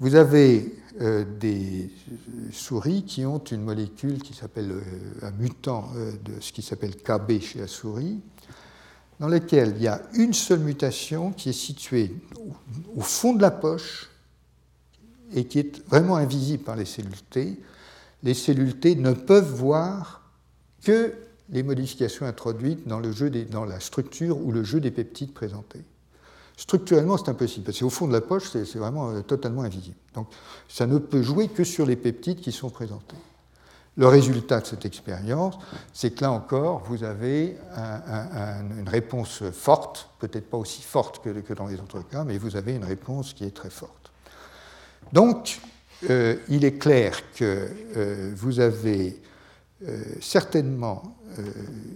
vous 0.00 0.16
avez 0.16 0.74
des 1.40 1.90
souris 2.52 3.04
qui 3.04 3.24
ont 3.26 3.38
une 3.38 3.62
molécule 3.62 4.22
qui 4.22 4.32
s'appelle 4.32 4.72
un 5.22 5.30
mutant 5.32 5.90
de 6.24 6.40
ce 6.40 6.52
qui 6.52 6.62
s'appelle 6.62 6.96
KB 6.96 7.40
chez 7.40 7.58
la 7.58 7.66
souris, 7.66 8.20
dans 9.18 9.26
lequel 9.26 9.74
il 9.76 9.82
y 9.82 9.88
a 9.88 10.02
une 10.14 10.32
seule 10.32 10.60
mutation 10.60 11.32
qui 11.32 11.48
est 11.48 11.52
située 11.52 12.12
au 12.94 13.00
fond 13.00 13.34
de 13.34 13.42
la 13.42 13.50
poche 13.50 14.08
et 15.32 15.46
qui 15.46 15.60
est 15.60 15.84
vraiment 15.88 16.16
invisible 16.16 16.62
par 16.62 16.76
les 16.76 16.84
cellules 16.84 17.22
T. 17.30 17.60
Les 18.22 18.34
cellules 18.34 18.78
T 18.78 18.94
ne 18.94 19.12
peuvent 19.12 19.52
voir 19.52 20.23
que 20.84 21.14
les 21.50 21.62
modifications 21.62 22.26
introduites 22.26 22.86
dans, 22.86 23.00
le 23.00 23.12
jeu 23.12 23.30
dans 23.30 23.64
la 23.64 23.80
structure 23.80 24.38
ou 24.38 24.52
le 24.52 24.64
jeu 24.64 24.80
des 24.80 24.90
peptides 24.90 25.32
présentés. 25.32 25.82
Structurellement, 26.56 27.16
c'est 27.16 27.28
impossible, 27.28 27.64
parce 27.64 27.80
qu'au 27.80 27.90
fond 27.90 28.06
de 28.06 28.12
la 28.12 28.20
poche, 28.20 28.50
c'est 28.50 28.76
vraiment 28.76 29.10
euh, 29.10 29.22
totalement 29.22 29.62
invisible. 29.62 29.96
Donc, 30.14 30.28
ça 30.68 30.86
ne 30.86 30.98
peut 30.98 31.22
jouer 31.22 31.48
que 31.48 31.64
sur 31.64 31.84
les 31.84 31.96
peptides 31.96 32.40
qui 32.40 32.52
sont 32.52 32.70
présentés. 32.70 33.16
Le 33.96 34.06
résultat 34.08 34.60
de 34.60 34.66
cette 34.66 34.84
expérience, 34.84 35.56
c'est 35.92 36.12
que 36.12 36.22
là 36.22 36.32
encore, 36.32 36.82
vous 36.84 37.04
avez 37.04 37.56
une 38.80 38.88
réponse 38.88 39.44
forte, 39.52 40.10
peut-être 40.18 40.50
pas 40.50 40.56
aussi 40.56 40.82
forte 40.82 41.22
que, 41.22 41.54
dans 41.54 41.68
les 41.68 41.76
autres 41.76 42.02
cas, 42.08 42.24
mais 42.24 42.36
vous 42.36 42.56
avez 42.56 42.74
une 42.74 42.84
réponse 42.84 43.34
qui 43.34 43.44
est 43.44 43.54
très 43.54 43.70
forte. 43.70 44.10
Donc, 45.12 45.60
euh, 46.10 46.36
il 46.48 46.64
est 46.64 46.76
clair 46.76 47.20
que 47.34 47.68
euh, 47.96 48.32
vous 48.34 48.58
avez 48.58 49.22
certainement 50.20 51.16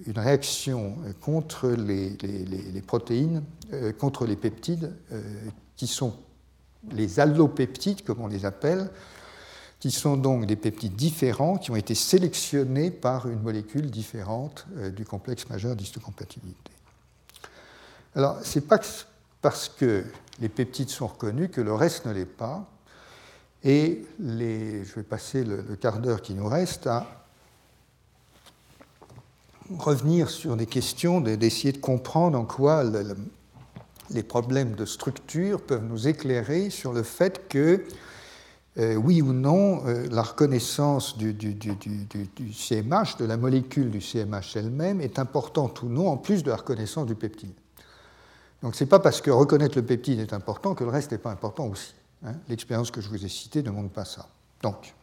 une 0.07 0.19
réaction 0.19 0.97
contre 1.21 1.69
les, 1.69 2.17
protéines, 2.87 3.43
contre 3.99 4.27
les 4.27 4.37
peptides, 4.37 4.93
qui 5.77 5.87
sont 5.87 6.15
les 6.93 7.21
allopeptides, 7.21 8.05
comme 8.05 8.21
on 8.21 8.27
les 8.27 8.45
appelle, 8.45 8.91
qui 9.81 9.91
sont 9.91 10.17
donc 10.17 10.47
des 10.47 10.57
peptides 10.57 10.97
différents 10.97 11.57
qui 11.57 11.71
ont 11.71 11.77
été 11.77 11.95
sélectionnés 11.95 12.91
par 12.91 13.29
une 13.29 13.41
molécule 13.41 13.91
différente 13.91 14.67
euh, 14.77 14.91
du 14.91 15.05
complexe 15.05 15.49
majeur 15.49 15.77
d'histocompatibilité. 15.77 16.73
Alors, 18.15 18.41
ce 18.43 18.59
n'est 18.59 18.67
pas 18.67 18.81
parce 19.41 19.69
que 19.69 20.05
les 20.41 20.49
peptides 20.49 20.91
sont 20.91 21.07
reconnus 21.07 21.51
que 21.53 21.61
le 21.61 21.73
reste 21.73 22.07
ne 22.07 22.13
l'est 22.13 22.25
pas. 22.25 22.69
Et 23.65 24.05
je 24.21 24.95
vais 24.95 25.03
passer 25.03 25.45
le, 25.45 25.63
quart 25.81 25.99
d'heure 25.99 26.23
qui 26.23 26.35
nous 26.35 26.47
reste 26.47 26.87
à 26.87 27.07
revenir 29.79 30.31
sur 30.31 30.57
des 30.57 30.67
questions, 30.67 31.21
d'essayer 31.21 31.73
de 31.73 31.79
comprendre 31.79 32.39
en 32.39 32.45
quoi 32.45 32.85
les 34.11 34.23
problèmes 34.23 34.75
de 34.75 34.85
structure 34.85 35.61
peuvent 35.61 35.85
nous 35.85 36.09
éclairer 36.09 36.71
sur 36.71 36.93
le 36.93 37.03
fait 37.03 37.49
que 37.49 37.85
euh, 38.79 38.95
oui 38.95 39.23
ou 39.23 39.33
non, 39.33 39.85
euh, 39.87 40.07
la 40.11 40.23
reconnaissance 40.23 41.19
du, 41.19 41.35
CMH, 41.35 43.17
de 43.19 43.25
la 43.25 43.37
molécule 43.37 43.91
du 43.91 44.01
CMH 44.01 44.57
elle-même, 44.57 45.01
est 45.01 45.19
importante 45.19 45.83
ou 45.83 45.89
non, 45.89 46.09
en 46.09 46.17
plus 46.17 46.45
de 46.45 46.51
la 46.51 46.57
reconnaissance 46.57 47.07
du 47.07 47.17
peptide. 47.17 47.55
Donc 48.63 48.77
ce 48.77 48.85
n'est 48.85 48.89
pas 48.89 49.01
parce 49.01 49.21
que 49.21 49.31
reconnaître 49.31 49.77
le 49.77 49.85
peptide 49.85 50.21
est 50.21 50.33
important 50.33 50.75
que 50.75 50.85
le 50.85 50.91
reste 50.91 51.11
n'est 51.11 51.19
pas 51.19 51.31
important 51.31 51.67
aussi. 51.67 51.95
Hein. 52.25 52.35
L'expérience 52.49 52.93
que 52.93 53.01
je 53.01 53.09
vous 53.09 53.25
ai 53.25 53.29
citée 53.29 53.63
ne 53.63 53.71
montre 53.71 53.91
pas 53.91 54.05
ça. 54.05 54.29
Donc, 54.63 54.95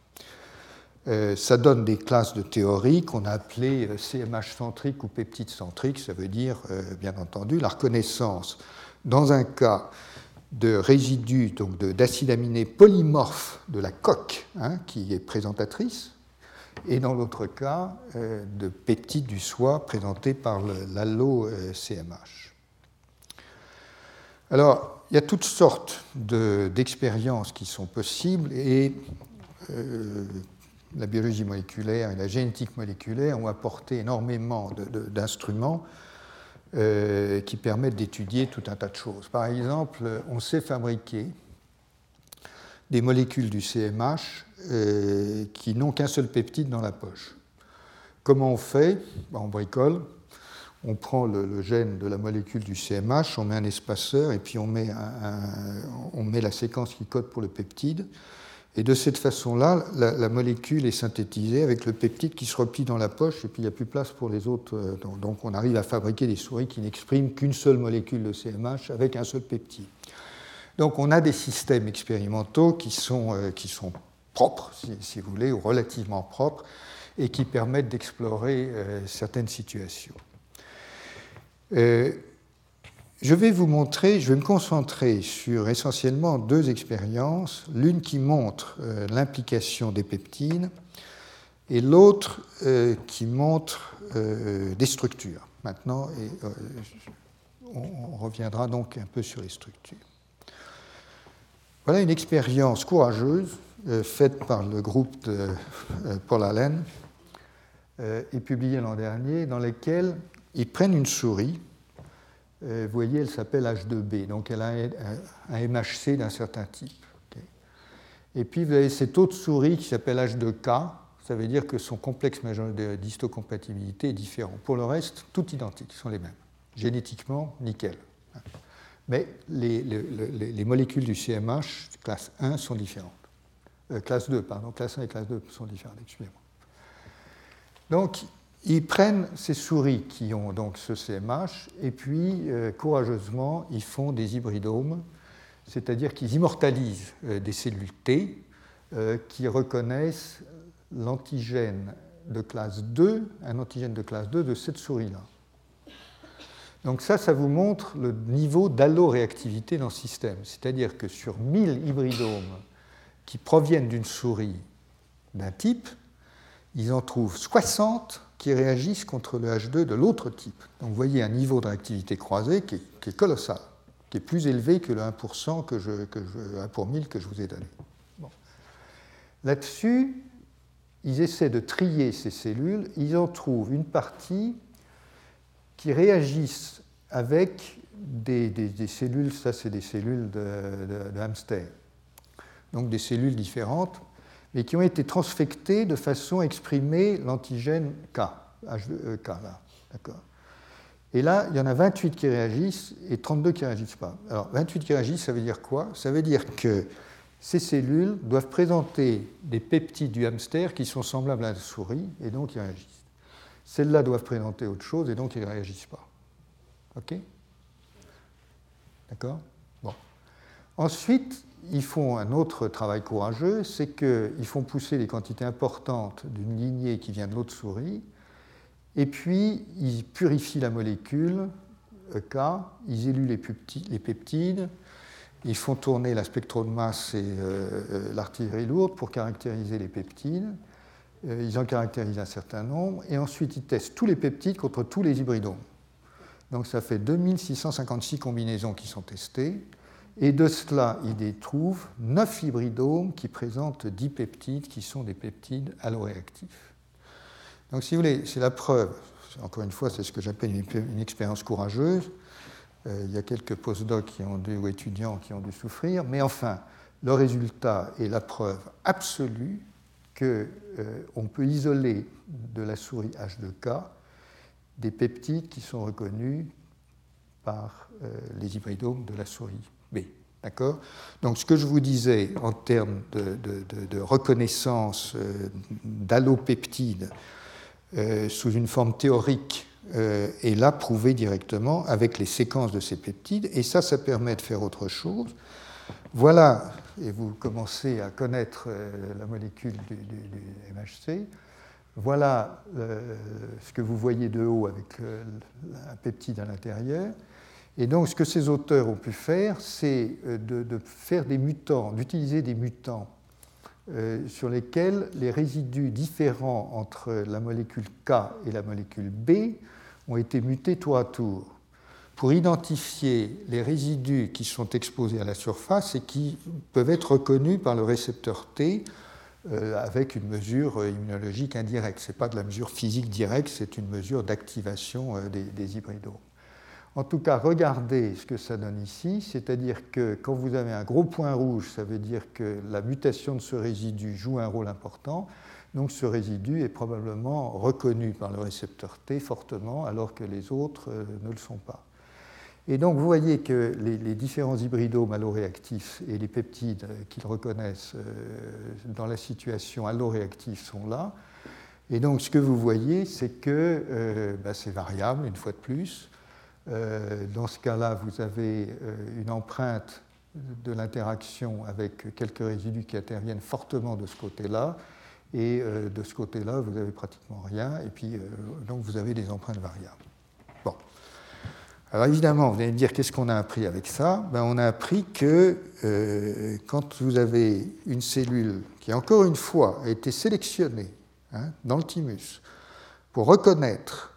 ça 1.06 1.56
donne 1.56 1.84
des 1.84 1.96
classes 1.96 2.34
de 2.34 2.42
théorie 2.42 3.04
qu'on 3.04 3.24
a 3.26 3.30
appelées 3.30 3.88
CMH 3.96 4.56
centrique 4.56 5.04
ou 5.04 5.08
peptide 5.08 5.50
centrique. 5.50 6.00
Ça 6.00 6.12
veut 6.12 6.26
dire, 6.26 6.56
bien 7.00 7.14
entendu, 7.16 7.60
la 7.60 7.68
reconnaissance 7.68 8.58
dans 9.04 9.32
un 9.32 9.44
cas 9.44 9.90
de 10.52 10.76
résidus, 10.76 11.50
donc 11.50 11.78
d'acides 11.78 12.30
aminés 12.30 12.64
polymorphes 12.64 13.60
de 13.68 13.80
la 13.80 13.90
coque, 13.90 14.46
hein, 14.58 14.78
qui 14.86 15.12
est 15.12 15.20
présentatrice, 15.20 16.12
et 16.88 17.00
dans 17.00 17.14
l'autre 17.14 17.46
cas, 17.46 17.96
euh, 18.16 18.44
de 18.58 18.68
peptides 18.68 19.26
du 19.26 19.40
soie 19.40 19.86
présentés 19.86 20.34
par 20.34 20.60
l'allo-CMH. 20.60 22.54
Alors, 24.50 25.04
il 25.10 25.14
y 25.14 25.18
a 25.18 25.22
toutes 25.22 25.44
sortes 25.44 26.04
d'expériences 26.14 27.52
qui 27.52 27.64
sont 27.64 27.86
possibles 27.86 28.52
et 28.52 28.92
euh, 29.70 30.24
la 30.96 31.06
biologie 31.06 31.44
moléculaire 31.44 32.10
et 32.10 32.16
la 32.16 32.28
génétique 32.28 32.76
moléculaire 32.76 33.38
ont 33.38 33.46
apporté 33.46 33.98
énormément 33.98 34.70
d'instruments 35.08 35.84
euh, 36.74 37.40
qui 37.40 37.56
permettent 37.56 37.96
d'étudier 37.96 38.46
tout 38.46 38.62
un 38.66 38.76
tas 38.76 38.88
de 38.88 38.96
choses. 38.96 39.28
Par 39.28 39.46
exemple, 39.46 40.22
on 40.28 40.40
sait 40.40 40.60
fabriquer 40.60 41.26
des 42.90 43.02
molécules 43.02 43.50
du 43.50 43.60
CMH 43.60 44.44
euh, 44.70 45.44
qui 45.52 45.74
n'ont 45.74 45.92
qu'un 45.92 46.06
seul 46.06 46.28
peptide 46.28 46.68
dans 46.68 46.80
la 46.80 46.92
poche. 46.92 47.36
Comment 48.22 48.52
on 48.52 48.56
fait? 48.56 48.98
Ben, 49.30 49.40
On 49.40 49.48
bricole, 49.48 50.02
on 50.84 50.94
prend 50.94 51.26
le, 51.26 51.62
gène 51.62 51.98
de 51.98 52.06
la 52.06 52.16
molécule 52.16 52.64
du 52.64 52.74
CMH, 52.74 53.38
on 53.38 53.44
met 53.44 53.56
un 53.56 53.64
espaceur 53.64 54.32
et 54.32 54.38
puis 54.38 54.58
on 54.58 54.66
met, 54.66 54.88
on 56.12 56.24
met 56.24 56.40
la 56.40 56.52
séquence 56.52 56.94
qui 56.94 57.04
code 57.04 57.30
pour 57.30 57.42
le 57.42 57.48
peptide. 57.48 58.06
Et 58.78 58.82
de 58.82 58.92
cette 58.92 59.16
façon-là, 59.16 59.86
la, 59.94 60.28
molécule 60.28 60.84
est 60.84 60.90
synthétisée 60.90 61.62
avec 61.62 61.86
le 61.86 61.94
peptide 61.94 62.34
qui 62.34 62.44
se 62.44 62.54
replie 62.56 62.84
dans 62.84 62.98
la 62.98 63.08
poche, 63.08 63.44
et 63.44 63.48
puis 63.48 63.60
il 63.60 63.62
n'y 63.62 63.68
a 63.68 63.70
plus 63.70 63.86
place 63.86 64.10
pour 64.10 64.28
les 64.28 64.46
autres. 64.46 64.76
Euh, 64.76 64.96
donc 65.16 65.44
on 65.46 65.54
arrive 65.54 65.76
à 65.76 65.82
fabriquer 65.82 66.26
des 66.26 66.36
souris 66.36 66.66
qui 66.66 66.82
n'expriment 66.82 67.32
qu'une 67.32 67.54
seule 67.54 67.78
molécule 67.78 68.22
de 68.22 68.32
CMH 68.34 68.90
avec 68.90 69.16
un 69.16 69.24
seul 69.24 69.40
peptide. 69.40 69.86
Donc 70.76 70.98
on 70.98 71.10
a 71.10 71.22
des 71.22 71.32
systèmes 71.32 71.88
expérimentaux 71.88 72.74
qui 72.74 72.90
sont, 72.90 73.32
euh, 73.32 73.50
qui 73.50 73.68
sont 73.68 73.94
propres, 74.34 74.72
si, 75.00 75.20
vous 75.20 75.30
voulez, 75.30 75.52
ou 75.52 75.58
relativement 75.58 76.22
propres, 76.22 76.64
et 77.16 77.30
qui 77.30 77.46
permettent 77.46 77.88
d'explorer 77.88 78.68
euh, 78.70 79.00
certaines 79.06 79.48
situations. 79.48 80.14
Je 83.22 83.34
vais 83.34 83.50
vous 83.50 83.66
montrer, 83.66 84.20
je 84.20 84.28
vais 84.28 84.38
me 84.38 84.44
concentrer 84.44 85.22
sur 85.22 85.70
essentiellement 85.70 86.38
deux 86.38 86.68
expériences, 86.68 87.64
l'une 87.74 88.02
qui 88.02 88.18
montre 88.18 88.76
euh, 88.80 89.06
l'implication 89.08 89.90
des 89.90 90.02
peptides 90.02 90.68
et 91.70 91.80
l'autre 91.80 92.42
euh, 92.66 92.94
qui 93.06 93.24
montre 93.24 93.94
euh, 94.16 94.74
des 94.74 94.84
structures. 94.84 95.48
Maintenant, 95.64 96.10
on, 97.74 98.16
reviendra 98.18 98.68
donc 98.68 98.98
un 98.98 99.06
peu 99.06 99.22
sur 99.22 99.40
les 99.40 99.48
structures. 99.48 99.96
Voilà 101.86 102.02
une 102.02 102.10
expérience 102.10 102.84
courageuse 102.84 103.56
faite 104.02 104.44
par 104.44 104.62
le 104.62 104.82
groupe 104.82 105.24
de 105.24 105.48
Paul 106.28 106.42
Allen 106.42 106.84
et 108.00 108.40
publiée 108.40 108.80
l'an 108.80 108.94
dernier, 108.94 109.46
dans 109.46 109.58
laquelle 109.58 110.16
ils 110.54 110.68
prennent 110.68 110.94
une 110.94 111.06
souris 111.06 111.58
vous 112.62 112.88
voyez, 112.88 113.20
elle 113.20 113.30
s'appelle 113.30 113.64
H2B, 113.64 114.26
donc 114.26 114.50
elle 114.50 114.62
a 114.62 114.72
un, 115.50 115.68
MHC 115.68 116.16
d'un 116.16 116.30
certain 116.30 116.64
type. 116.64 117.04
Et 118.34 118.44
puis 118.44 118.64
vous 118.64 118.72
avez 118.72 118.90
cette 118.90 119.16
autre 119.18 119.34
souris 119.34 119.76
qui 119.76 119.84
s'appelle 119.84 120.18
H2K, 120.18 120.90
ça 121.26 121.34
veut 121.34 121.48
dire 121.48 121.66
que 121.66 121.78
son 121.78 121.96
complexe 121.96 122.42
majeur 122.42 122.68
d'histocompatibilité 122.70 124.10
est 124.10 124.12
différent. 124.12 124.58
Pour 124.62 124.76
le 124.76 124.84
reste, 124.84 125.24
tout 125.32 125.46
identique, 125.52 125.92
ils 125.92 125.96
sont 125.96 126.08
les 126.08 126.18
mêmes. 126.18 126.34
Génétiquement, 126.76 127.56
nickel. 127.60 127.96
Mais 129.08 129.26
les, 129.48 129.82
les, 129.82 130.64
molécules 130.64 131.04
du 131.04 131.14
CMH, 131.14 131.90
classe 132.02 132.30
1, 132.38 132.56
sont 132.56 132.74
différentes. 132.74 133.12
Euh, 133.92 134.00
classe 134.00 134.28
2, 134.28 134.42
pardon, 134.42 134.72
classe 134.72 134.98
1 134.98 135.02
et 135.02 135.08
classe 135.08 135.28
2 135.28 135.42
sont 135.50 135.66
différentes, 135.66 135.98
excusez-moi. 136.02 136.40
Donc, 137.88 138.24
ils 138.66 138.84
prennent 138.84 139.28
ces 139.36 139.54
souris 139.54 140.02
qui 140.02 140.34
ont 140.34 140.52
donc 140.52 140.76
ce 140.76 140.94
CMH 140.94 141.68
et 141.82 141.92
puis 141.92 142.50
euh, 142.50 142.72
courageusement 142.72 143.66
ils 143.70 143.82
font 143.82 144.12
des 144.12 144.36
hybridomes, 144.36 145.02
c'est-à-dire 145.68 146.12
qu'ils 146.12 146.34
immortalisent 146.34 147.12
euh, 147.24 147.38
des 147.38 147.52
cellules 147.52 147.92
T 147.92 148.42
euh, 148.92 149.18
qui 149.28 149.46
reconnaissent 149.46 150.40
l'antigène 150.92 151.94
de 152.28 152.40
classe 152.40 152.82
2, 152.82 153.28
un 153.44 153.58
antigène 153.60 153.94
de 153.94 154.02
classe 154.02 154.28
2 154.30 154.42
de 154.42 154.54
cette 154.54 154.78
souris-là. 154.78 155.22
Donc 156.84 157.02
ça, 157.02 157.18
ça 157.18 157.32
vous 157.32 157.48
montre 157.48 157.96
le 157.96 158.12
niveau 158.12 158.68
d'alloréactivité 158.68 159.78
dans 159.78 159.86
le 159.86 159.90
système. 159.90 160.38
C'est-à-dire 160.42 160.96
que 160.98 161.08
sur 161.08 161.38
1000 161.38 161.86
hybridomes 161.86 162.58
qui 163.26 163.38
proviennent 163.38 163.88
d'une 163.88 164.04
souris 164.04 164.56
d'un 165.34 165.50
type, 165.50 165.88
ils 166.76 166.92
en 166.92 167.00
trouvent 167.00 167.36
60 167.36 168.20
qui 168.38 168.52
réagissent 168.52 169.06
contre 169.06 169.38
le 169.38 169.48
H2 169.48 169.84
de 169.84 169.94
l'autre 169.94 170.30
type. 170.30 170.62
Donc 170.80 170.90
vous 170.90 170.94
voyez 170.94 171.22
un 171.22 171.28
niveau 171.28 171.60
de 171.60 171.68
réactivité 171.68 172.16
croisée 172.16 172.62
qui 172.62 172.76
est, 172.76 173.16
colossal, 173.16 173.58
qui 174.10 174.18
est 174.18 174.20
plus 174.20 174.46
élevé 174.46 174.78
que 174.78 174.92
le 174.92 175.00
1%, 175.00 175.64
que 175.64 175.78
je, 175.78 176.04
que 176.04 176.20
1 176.58 176.68
pour 176.68 176.86
1000 176.86 177.08
que 177.08 177.18
je 177.18 177.26
vous 177.26 177.40
ai 177.40 177.46
donné. 177.46 177.66
Là-dessus, 179.42 180.22
ils 181.04 181.20
essaient 181.20 181.50
de 181.50 181.60
trier 181.60 182.12
ces 182.12 182.30
cellules, 182.30 182.90
ils 182.96 183.16
en 183.16 183.28
trouvent 183.28 183.72
une 183.72 183.84
partie 183.84 184.56
qui 185.76 185.92
réagissent 185.92 186.82
avec 187.10 187.80
des, 187.94 188.72
cellules, 188.88 189.32
ça 189.32 189.52
c'est 189.52 189.70
des 189.70 189.80
cellules 189.80 190.30
de, 190.30 191.10
de 191.14 191.20
hamster, 191.20 191.66
donc 192.72 192.90
des 192.90 192.98
cellules 192.98 193.36
différentes 193.36 194.00
et 194.56 194.64
qui 194.64 194.74
ont 194.74 194.82
été 194.82 195.04
transfectés 195.04 195.84
de 195.84 195.94
façon 195.94 196.40
à 196.40 196.44
exprimer 196.44 197.18
l'antigène 197.18 197.92
K, 198.12 198.22
H2K 198.66 199.38
e 199.38 199.42
là. 199.42 199.60
D'accord 199.92 200.22
et 201.14 201.22
là, 201.22 201.46
il 201.50 201.56
y 201.56 201.60
en 201.60 201.64
a 201.64 201.72
28 201.72 202.14
qui 202.14 202.28
réagissent 202.28 202.94
et 203.08 203.16
32 203.16 203.52
qui 203.52 203.62
ne 203.62 203.68
réagissent 203.68 203.96
pas. 203.96 204.18
Alors, 204.28 204.50
28 204.52 204.80
qui 204.80 204.92
réagissent, 204.92 205.24
ça 205.24 205.32
veut 205.32 205.40
dire 205.40 205.62
quoi? 205.62 205.88
Ça 205.94 206.10
veut 206.10 206.20
dire 206.20 206.44
que 206.56 206.86
ces 207.40 207.58
cellules 207.58 208.18
doivent 208.22 208.48
présenter 208.48 209.26
des 209.42 209.60
peptides 209.60 210.12
du 210.12 210.26
hamster 210.26 210.74
qui 210.74 210.84
sont 210.84 211.02
semblables 211.02 211.46
à 211.46 211.52
la 211.52 211.58
souris 211.58 212.10
et 212.20 212.30
donc 212.30 212.54
ils 212.54 212.60
réagissent. 212.60 213.04
Celles-là 213.64 214.02
doivent 214.02 214.24
présenter 214.24 214.66
autre 214.66 214.84
chose 214.84 215.08
et 215.08 215.14
donc 215.14 215.36
ils 215.36 215.40
ne 215.40 215.46
réagissent 215.46 215.86
pas. 215.86 216.06
OK? 216.96 217.14
D'accord? 219.08 219.38
Bon. 219.82 219.94
Ensuite, 220.76 221.45
ils 221.70 221.82
font 221.82 222.18
un 222.18 222.32
autre 222.32 222.68
travail 222.68 223.02
courageux, 223.02 223.64
c'est 223.64 223.88
qu'ils 223.88 224.46
font 224.46 224.62
pousser 224.62 224.98
des 224.98 225.06
quantités 225.06 225.44
importantes 225.44 226.24
d'une 226.26 226.56
lignée 226.56 226.98
qui 226.98 227.12
vient 227.12 227.26
de 227.26 227.34
l'autre 227.34 227.52
souris, 227.52 228.02
et 228.96 229.06
puis 229.06 229.64
ils 229.78 230.04
purifient 230.04 230.60
la 230.60 230.70
molécule 230.70 231.48
EK, 232.14 232.36
ils 232.88 233.08
éluent 233.08 233.26
les 233.26 233.98
peptides, 233.98 234.68
ils 235.44 235.56
font 235.56 235.74
tourner 235.74 236.14
la 236.14 236.24
spectromasse 236.24 237.14
et 237.14 237.22
euh, 237.22 237.82
euh, 237.90 238.14
l'artillerie 238.14 238.66
lourde 238.66 238.94
pour 238.96 239.10
caractériser 239.10 239.78
les 239.78 239.88
peptides, 239.88 240.54
ils 241.24 241.58
en 241.58 241.64
caractérisent 241.64 242.18
un 242.18 242.24
certain 242.24 242.62
nombre, 242.62 243.02
et 243.08 243.18
ensuite 243.18 243.56
ils 243.56 243.62
testent 243.62 243.94
tous 243.94 244.06
les 244.06 244.16
peptides 244.16 244.56
contre 244.56 244.82
tous 244.82 245.02
les 245.02 245.18
hybridomes. 245.18 245.56
Donc 246.52 246.66
ça 246.66 246.80
fait 246.80 246.98
2656 246.98 248.18
combinaisons 248.18 248.74
qui 248.74 248.86
sont 248.86 249.02
testées, 249.02 249.60
et 250.18 250.32
de 250.32 250.48
cela, 250.48 250.98
ils 251.04 251.34
trouvent 251.38 251.86
9 251.98 252.44
hybridomes 252.44 253.12
qui 253.12 253.28
présentent 253.28 253.86
10 253.86 254.08
peptides 254.10 254.68
qui 254.68 254.80
sont 254.80 255.02
des 255.02 255.14
peptides 255.14 255.74
alloréactifs. 255.80 256.74
Donc 257.70 257.82
si 257.82 257.94
vous 257.94 258.00
voulez, 258.00 258.24
c'est 258.24 258.40
la 258.40 258.50
preuve, 258.50 258.96
encore 259.42 259.62
une 259.62 259.72
fois, 259.72 259.90
c'est 259.90 260.02
ce 260.02 260.12
que 260.12 260.22
j'appelle 260.22 260.54
une, 260.54 261.00
expérience 261.00 261.42
courageuse. 261.42 262.10
Euh, 262.86 263.04
il 263.04 263.12
y 263.12 263.18
a 263.18 263.22
quelques 263.22 263.56
postdocs 263.56 264.06
qui 264.06 264.22
ont 264.22 264.38
dû, 264.38 264.56
ou 264.56 264.68
étudiants 264.68 265.18
qui 265.18 265.34
ont 265.34 265.40
dû 265.40 265.52
souffrir, 265.52 266.04
mais 266.04 266.22
enfin, 266.22 266.60
le 267.02 267.12
résultat 267.12 267.92
est 267.98 268.08
la 268.08 268.20
preuve 268.20 268.60
absolue 268.84 269.60
qu'on 270.16 270.24
euh, 270.78 271.28
peut 271.32 271.46
isoler 271.46 272.06
de 272.28 272.62
la 272.62 272.76
souris 272.76 273.10
H2K 273.10 273.82
des 274.78 274.90
peptides 274.90 275.48
qui 275.48 275.60
sont 275.60 275.84
reconnus 275.84 276.46
par 277.44 277.90
euh, 278.02 278.18
les 278.40 278.56
hybridomes 278.56 279.04
de 279.04 279.14
la 279.14 279.26
souris 279.26 279.70
B. 279.92 279.98
D'accord? 280.42 280.78
Donc, 281.22 281.38
ce 281.38 281.44
que 281.44 281.56
je 281.56 281.66
vous 281.66 281.80
disais 281.80 282.30
en 282.42 282.52
termes 282.52 283.00
de, 283.12 284.00
reconnaissance 284.00 285.14
euh, 285.16 285.48
d'allopeptides 285.84 287.10
euh, 287.96 288.28
sous 288.28 288.52
une 288.52 288.66
forme 288.66 288.96
théorique 288.96 289.66
est 289.94 290.58
là 290.58 290.72
prouvé 290.72 291.14
directement 291.14 291.86
avec 291.86 292.18
les 292.18 292.26
séquences 292.26 292.72
de 292.72 292.80
ces 292.80 292.96
peptides, 292.96 293.48
et 293.52 293.62
ça, 293.62 293.82
ça 293.82 293.98
permet 293.98 294.34
de 294.34 294.42
faire 294.42 294.60
autre 294.64 294.88
chose. 294.88 295.28
Voilà, 296.12 296.72
et 297.00 297.12
vous 297.12 297.34
commencez 297.38 298.00
à 298.00 298.10
connaître 298.10 298.68
la 299.16 299.26
molécule 299.26 299.76
du 299.88 299.96
MHC. 300.74 301.20
Voilà 301.94 302.62
ce 302.74 303.72
que 303.72 303.80
vous 303.80 303.96
voyez 303.96 304.28
de 304.28 304.44
haut 304.44 304.66
avec 304.66 304.98
un 305.00 305.96
peptide 305.96 306.40
à 306.40 306.44
l'intérieur. 306.44 307.14
Et 307.78 307.86
donc, 307.86 308.08
ce 308.08 308.14
que 308.14 308.24
ces 308.24 308.48
auteurs 308.48 308.88
ont 308.88 308.96
pu 308.96 309.12
faire, 309.12 309.60
c'est 309.60 310.16
euh, 310.26 310.38
de, 310.38 310.78
faire 310.78 311.24
des 311.24 311.38
mutants, 311.38 311.92
d'utiliser 311.92 312.42
des 312.42 312.54
mutants 312.54 313.08
euh, 313.90 314.26
sur 314.28 314.48
lesquels 314.48 315.08
les 315.14 315.30
résidus 315.30 315.90
différents 315.90 316.70
entre 316.74 317.24
la 317.26 317.38
molécule 317.38 317.84
K 318.04 318.12
et 318.46 318.50
la 318.50 318.62
molécule 318.62 319.10
B 319.10 319.56
ont 320.08 320.16
été 320.16 320.40
mutés 320.40 320.76
tour 320.76 320.96
à 320.96 321.04
tour 321.04 321.44
pour 322.14 322.32
identifier 322.32 323.44
les 323.48 323.60
résidus 323.60 324.30
qui 324.32 324.44
sont 324.44 324.70
exposés 324.70 325.20
à 325.20 325.24
la 325.24 325.34
surface 325.34 325.94
et 325.94 326.00
qui 326.00 326.38
peuvent 326.72 326.88
être 326.88 327.12
reconnus 327.12 327.60
par 327.62 327.74
le 327.74 327.82
récepteur 327.82 328.46
T 328.54 328.84
euh, 329.52 329.78
avec 329.84 330.16
une 330.16 330.26
mesure 330.26 330.86
immunologique 330.86 331.56
indirecte. 331.56 331.98
Ce 331.98 332.10
n'est 332.10 332.16
pas 332.16 332.28
de 332.28 332.36
la 332.36 332.42
mesure 332.42 332.70
physique 332.70 333.10
directe, 333.10 333.48
c'est 333.48 333.76
une 333.76 333.88
mesure 333.88 334.22
d'activation 334.22 335.28
des, 335.28 335.42
des 335.42 335.76
hybridomes. 335.76 336.14
En 336.96 337.04
tout 337.04 337.18
cas, 337.18 337.36
regardez 337.36 338.14
ce 338.14 338.24
que 338.24 338.38
ça 338.38 338.56
donne 338.56 338.80
ici, 338.80 339.20
c'est-à-dire 339.20 339.90
que 339.90 340.14
quand 340.14 340.32
vous 340.32 340.54
avez 340.54 340.72
un 340.72 340.82
gros 340.82 341.04
point 341.04 341.34
rouge, 341.34 341.70
ça 341.70 341.84
veut 341.84 341.98
dire 341.98 342.32
que 342.32 342.58
la 342.70 342.80
mutation 342.80 343.34
de 343.34 343.42
ce 343.42 343.54
résidu 343.54 344.16
joue 344.16 344.38
un 344.38 344.46
rôle 344.46 344.66
important. 344.66 345.28
Donc 345.74 345.90
ce 345.90 346.06
résidu 346.06 346.62
est 346.62 346.70
probablement 346.70 347.50
reconnu 347.50 348.12
par 348.12 348.32
le 348.32 348.38
récepteur 348.38 348.96
T 349.04 349.20
fortement, 349.20 349.84
alors 349.84 350.14
que 350.14 350.24
les 350.24 350.50
autres 350.50 350.88
euh, 350.88 351.04
ne 351.22 351.30
le 351.30 351.36
sont 351.36 351.58
pas. 351.58 351.84
Et 352.66 352.78
donc 352.78 352.96
vous 352.96 353.04
voyez 353.04 353.40
que 353.40 353.72
les, 353.78 354.14
différents 354.14 354.56
hybridomes 354.56 355.12
alloréactifs 355.12 356.02
et 356.08 356.16
les 356.16 356.28
peptides 356.28 356.84
euh, 356.84 356.94
qu'ils 357.10 357.26
reconnaissent 357.26 357.92
euh, 357.94 358.02
dans 358.86 359.06
la 359.06 359.18
situation 359.18 359.86
alloréactive 359.86 360.58
sont 360.58 360.86
là. 360.86 361.12
Et 361.90 362.00
donc 362.00 362.22
ce 362.22 362.30
que 362.30 362.38
vous 362.38 362.56
voyez, 362.56 363.04
c'est 363.04 363.38
que 363.38 364.34
bah, 364.42 364.54
c'est 364.54 364.72
variable, 364.72 365.26
une 365.26 365.36
fois 365.36 365.52
de 365.52 365.58
plus. 365.58 366.10
Euh, 366.68 367.26
dans 367.32 367.46
ce 367.46 367.58
cas-là, 367.58 367.94
vous 368.02 368.20
avez 368.20 368.68
euh, 368.82 369.20
une 369.20 369.30
empreinte 369.30 370.02
de 370.34 370.72
l'interaction 370.72 371.64
avec 371.64 372.14
quelques 372.14 372.38
résidus 372.40 372.84
qui 372.84 372.96
interviennent 372.96 373.40
fortement 373.40 373.96
de 373.96 374.06
ce 374.06 374.16
côté-là. 374.16 374.76
Et 375.32 375.60
euh, 375.62 375.88
de 375.88 376.02
ce 376.02 376.14
côté-là, 376.14 376.60
vous 376.60 376.70
n'avez 376.72 376.90
pratiquement 376.90 377.42
rien. 377.44 377.78
Et 377.80 377.88
puis, 377.88 378.20
donc, 378.66 378.82
vous 378.82 378.96
avez 378.96 379.14
des 379.14 379.30
empreintes 379.30 379.58
variables. 379.58 380.04
Bon. 380.64 380.74
Alors, 381.92 382.06
évidemment, 382.06 382.50
vous 382.50 382.60
allez 382.60 382.72
me 382.72 382.76
dire 382.76 382.92
qu'est-ce 382.92 383.12
qu'on 383.12 383.28
a 383.28 383.36
appris 383.36 383.66
avec 383.66 383.86
ça? 383.86 384.28
Ben, 384.32 384.42
On 384.42 384.58
a 384.58 384.66
appris 384.66 385.04
que 385.04 385.56
quand 386.66 387.00
vous 387.00 387.16
avez 387.16 387.72
une 387.86 388.00
cellule 388.00 388.62
qui, 388.80 388.92
encore 388.92 389.24
une 389.24 389.36
fois, 389.36 389.80
a 389.84 389.88
été 389.88 390.10
sélectionnée 390.10 390.92
hein, 391.32 391.50
dans 391.64 391.76
le 391.76 391.84
thymus 391.84 392.42
pour 393.12 393.26
reconnaître 393.26 394.15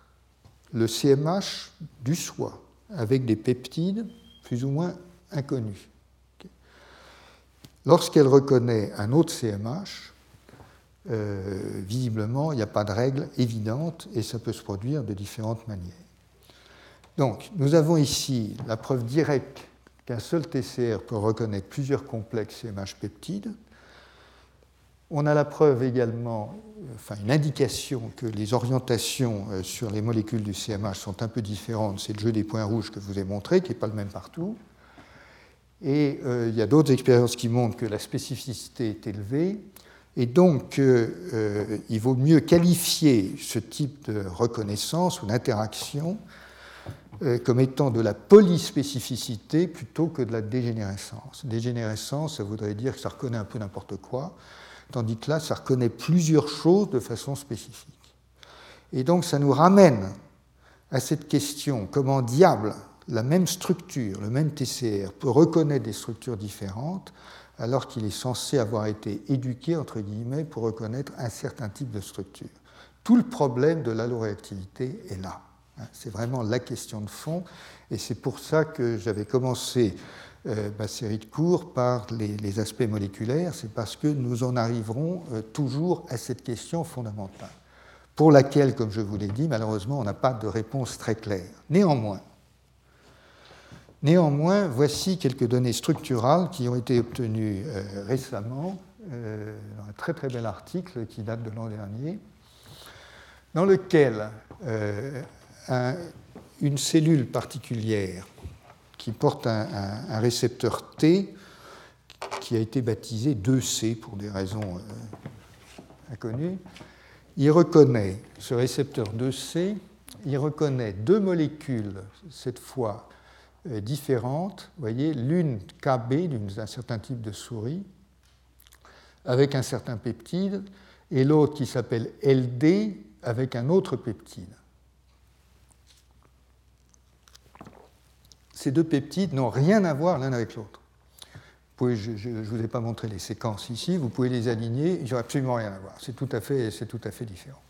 le 0.73 0.87
CMH 0.87 1.71
du 2.03 2.15
soi, 2.15 2.61
avec 2.95 3.25
des 3.25 3.35
peptides 3.35 4.05
plus 4.43 4.63
ou 4.63 4.69
moins 4.69 4.95
inconnus. 5.31 5.89
Lorsqu'elle 7.85 8.27
reconnaît 8.27 8.91
un 8.97 9.11
autre 9.11 9.33
CMH, 9.33 10.13
euh, 11.09 11.81
visiblement, 11.87 12.51
il 12.51 12.57
n'y 12.57 12.61
a 12.61 12.67
pas 12.67 12.83
de 12.83 12.91
règle 12.91 13.29
évidente 13.37 14.07
et 14.13 14.21
ça 14.21 14.37
peut 14.37 14.53
se 14.53 14.61
produire 14.61 15.03
de 15.03 15.13
différentes 15.13 15.67
manières. 15.67 15.93
Donc, 17.17 17.51
nous 17.55 17.73
avons 17.73 17.97
ici 17.97 18.55
la 18.67 18.77
preuve 18.77 19.05
directe 19.05 19.61
qu'un 20.05 20.19
seul 20.19 20.47
TCR 20.47 20.99
peut 21.07 21.17
reconnaître 21.17 21.67
plusieurs 21.67 22.05
complexes 22.05 22.61
CMH 22.61 22.95
peptides. 22.99 23.51
On 25.11 25.25
a 25.25 25.33
la 25.33 25.45
preuve 25.45 25.81
également, 25.81 26.53
enfin 26.93 27.15
une 27.23 27.31
indication 27.31 28.11
que 28.15 28.27
les 28.27 28.53
orientations 28.53 29.47
euh, 29.49 29.63
sur 29.63 29.89
les 29.89 30.03
molécules 30.03 30.43
du 30.43 30.53
CMH 30.53 30.93
sont 30.93 31.23
un 31.23 31.27
peu 31.27 31.41
différentes. 31.41 31.99
C'est 31.99 32.13
le 32.13 32.19
jeu 32.19 32.31
des 32.31 32.43
points 32.43 32.63
rouges 32.63 32.91
que 32.91 32.99
je 32.99 33.05
vous 33.05 33.17
ai 33.17 33.23
montré, 33.23 33.61
qui 33.61 33.69
n'est 33.69 33.75
pas 33.75 33.87
le 33.87 33.93
même 33.93 34.09
partout. 34.09 34.55
Et 35.83 36.19
euh, 36.23 36.49
il 36.49 36.55
y 36.55 36.61
a 36.61 36.67
d'autres 36.67 36.91
expériences 36.91 37.35
qui 37.35 37.49
montrent 37.49 37.75
que 37.75 37.87
la 37.87 37.97
spécificité 37.97 38.89
est 38.89 39.07
élevée. 39.07 39.59
Et 40.15 40.27
donc, 40.27 40.77
euh, 40.77 41.79
il 41.89 41.99
vaut 41.99 42.15
mieux 42.15 42.41
qualifier 42.41 43.35
ce 43.39 43.57
type 43.57 44.11
de 44.11 44.23
reconnaissance 44.27 45.23
ou 45.23 45.25
d'interaction 45.25 46.17
comme 47.43 47.59
étant 47.59 47.91
de 47.91 47.99
la 47.99 48.13
polyspécificité 48.13 49.67
plutôt 49.67 50.07
que 50.07 50.21
de 50.21 50.31
la 50.31 50.41
dégénérescence. 50.41 51.45
Dégénérescence, 51.45 52.37
ça 52.37 52.43
voudrait 52.43 52.75
dire 52.75 52.93
que 52.93 52.99
ça 53.01 53.09
reconnaît 53.09 53.37
un 53.37 53.43
peu 53.43 53.59
n'importe 53.59 53.97
quoi 53.97 54.37
tandis 54.91 55.17
que 55.17 55.29
là, 55.29 55.39
ça 55.39 55.55
reconnaît 55.55 55.89
plusieurs 55.89 56.47
choses 56.47 56.89
de 56.89 56.99
façon 56.99 57.35
spécifique. 57.35 58.15
Et 58.93 59.03
donc, 59.03 59.25
ça 59.25 59.39
nous 59.39 59.51
ramène 59.51 60.09
à 60.91 60.99
cette 60.99 61.27
question, 61.27 61.87
comment 61.89 62.21
diable 62.21 62.73
la 63.07 63.23
même 63.23 63.47
structure, 63.47 64.21
le 64.21 64.29
même 64.29 64.51
TCR, 64.51 65.11
peut 65.13 65.29
reconnaître 65.29 65.85
des 65.85 65.93
structures 65.93 66.37
différentes 66.37 67.13
alors 67.57 67.87
qu'il 67.87 68.05
est 68.05 68.11
censé 68.11 68.57
avoir 68.57 68.85
été 68.85 69.21
éduqué, 69.27 69.75
entre 69.75 69.99
guillemets, 69.99 70.45
pour 70.45 70.63
reconnaître 70.63 71.11
un 71.17 71.29
certain 71.29 71.69
type 71.69 71.91
de 71.91 71.99
structure. 71.99 72.47
Tout 73.03 73.17
le 73.17 73.23
problème 73.23 73.83
de 73.83 73.91
l'alloréactivité 73.91 74.99
est 75.09 75.21
là. 75.21 75.41
C'est 75.93 76.11
vraiment 76.11 76.43
la 76.43 76.59
question 76.59 77.01
de 77.01 77.09
fond, 77.09 77.43
et 77.89 77.97
c'est 77.97 78.15
pour 78.15 78.39
ça 78.39 78.65
que 78.65 78.97
j'avais 78.97 79.25
commencé 79.25 79.95
euh, 80.47 80.69
ma 80.79 80.87
série 80.87 81.17
de 81.17 81.25
cours 81.25 81.73
par 81.73 82.07
les, 82.11 82.59
aspects 82.61 82.87
moléculaires, 82.87 83.53
c'est 83.53 83.73
parce 83.73 83.97
que 83.97 84.07
nous 84.07 84.45
en 84.45 84.55
arriverons 84.55 85.21
euh, 85.33 85.41
toujours 85.41 86.05
à 86.07 86.15
cette 86.15 86.43
question 86.43 86.85
fondamentale, 86.85 87.49
pour 88.15 88.31
laquelle, 88.31 88.73
comme 88.73 88.89
je 88.89 89.01
vous 89.01 89.17
l'ai 89.17 89.27
dit, 89.27 89.49
malheureusement, 89.49 89.99
on 89.99 90.05
n'a 90.05 90.13
pas 90.13 90.31
de 90.31 90.47
réponse 90.47 90.97
très 90.97 91.15
claire. 91.15 91.51
Néanmoins, 91.69 92.21
néanmoins, 94.01 94.69
voici 94.69 95.17
quelques 95.17 95.45
données 95.45 95.73
structurales 95.73 96.49
qui 96.51 96.69
ont 96.69 96.75
été 96.75 96.99
obtenues 96.99 97.63
euh, 97.65 98.05
récemment 98.07 98.77
dans 99.09 99.89
un 99.89 99.93
très 99.97 100.13
très 100.13 100.27
bel 100.27 100.45
article 100.45 101.05
qui 101.07 101.23
date 101.23 101.41
de 101.41 101.49
l'an 101.49 101.67
dernier, 101.67 102.19
dans 103.55 103.65
lequel 103.65 104.29
une 106.61 106.77
cellule 106.77 107.25
particulière 107.25 108.27
qui 108.99 109.11
porte 109.13 109.47
un, 109.47 110.19
récepteur 110.19 110.91
T 110.91 111.33
qui 112.41 112.55
a 112.55 112.59
été 112.59 112.81
baptisé 112.81 113.33
2C 113.33 113.95
pour 113.95 114.17
des 114.17 114.29
raisons 114.29 114.77
euh, 114.77 116.13
inconnues. 116.13 116.59
Il 117.37 117.49
reconnaît, 117.49 118.21
ce 118.39 118.53
récepteur 118.53 119.07
2C, 119.15 119.77
il 120.25 120.37
reconnaît 120.37 120.91
deux 120.91 121.19
molécules, 121.19 122.01
cette 122.29 122.59
fois 122.59 123.07
euh, 123.67 123.79
différentes, 123.79 124.69
voyez, 124.77 125.13
l'une 125.13 125.59
KB 125.81 126.27
d'un 126.53 126.67
certain 126.67 126.99
type 126.99 127.21
de 127.21 127.31
souris, 127.31 127.83
avec 129.23 129.55
un 129.55 129.61
certain 129.61 129.95
peptide, 129.95 130.63
et 131.09 131.23
l'autre 131.23 131.53
qui 131.55 131.65
s'appelle 131.65 132.11
LD 132.21 132.97
avec 133.23 133.55
un 133.55 133.69
autre 133.69 133.95
peptide. 133.95 134.58
Ces 138.59 138.71
deux 138.71 138.83
peptides 138.83 139.33
n'ont 139.33 139.49
rien 139.49 139.85
à 139.85 139.93
voir 139.93 140.19
l'un 140.19 140.33
avec 140.33 140.55
l'autre. 140.55 140.81
je 141.79 142.29
ne 142.29 142.43
vous 142.43 142.61
ai 142.61 142.67
pas 142.67 142.81
montré 142.81 143.07
les 143.07 143.17
séquences 143.17 143.69
ici, 143.69 143.95
vous 143.95 144.09
pouvez 144.09 144.27
les 144.27 144.49
aligner, 144.49 144.97
il 144.99 145.05
n'y 145.05 145.13
aura 145.13 145.21
absolument 145.21 145.53
rien 145.53 145.71
à 145.71 145.79
voir. 145.79 145.95
C'est 146.01 146.13
tout, 146.13 146.27
à 146.33 146.41
fait, 146.41 147.25
différent. 147.25 147.61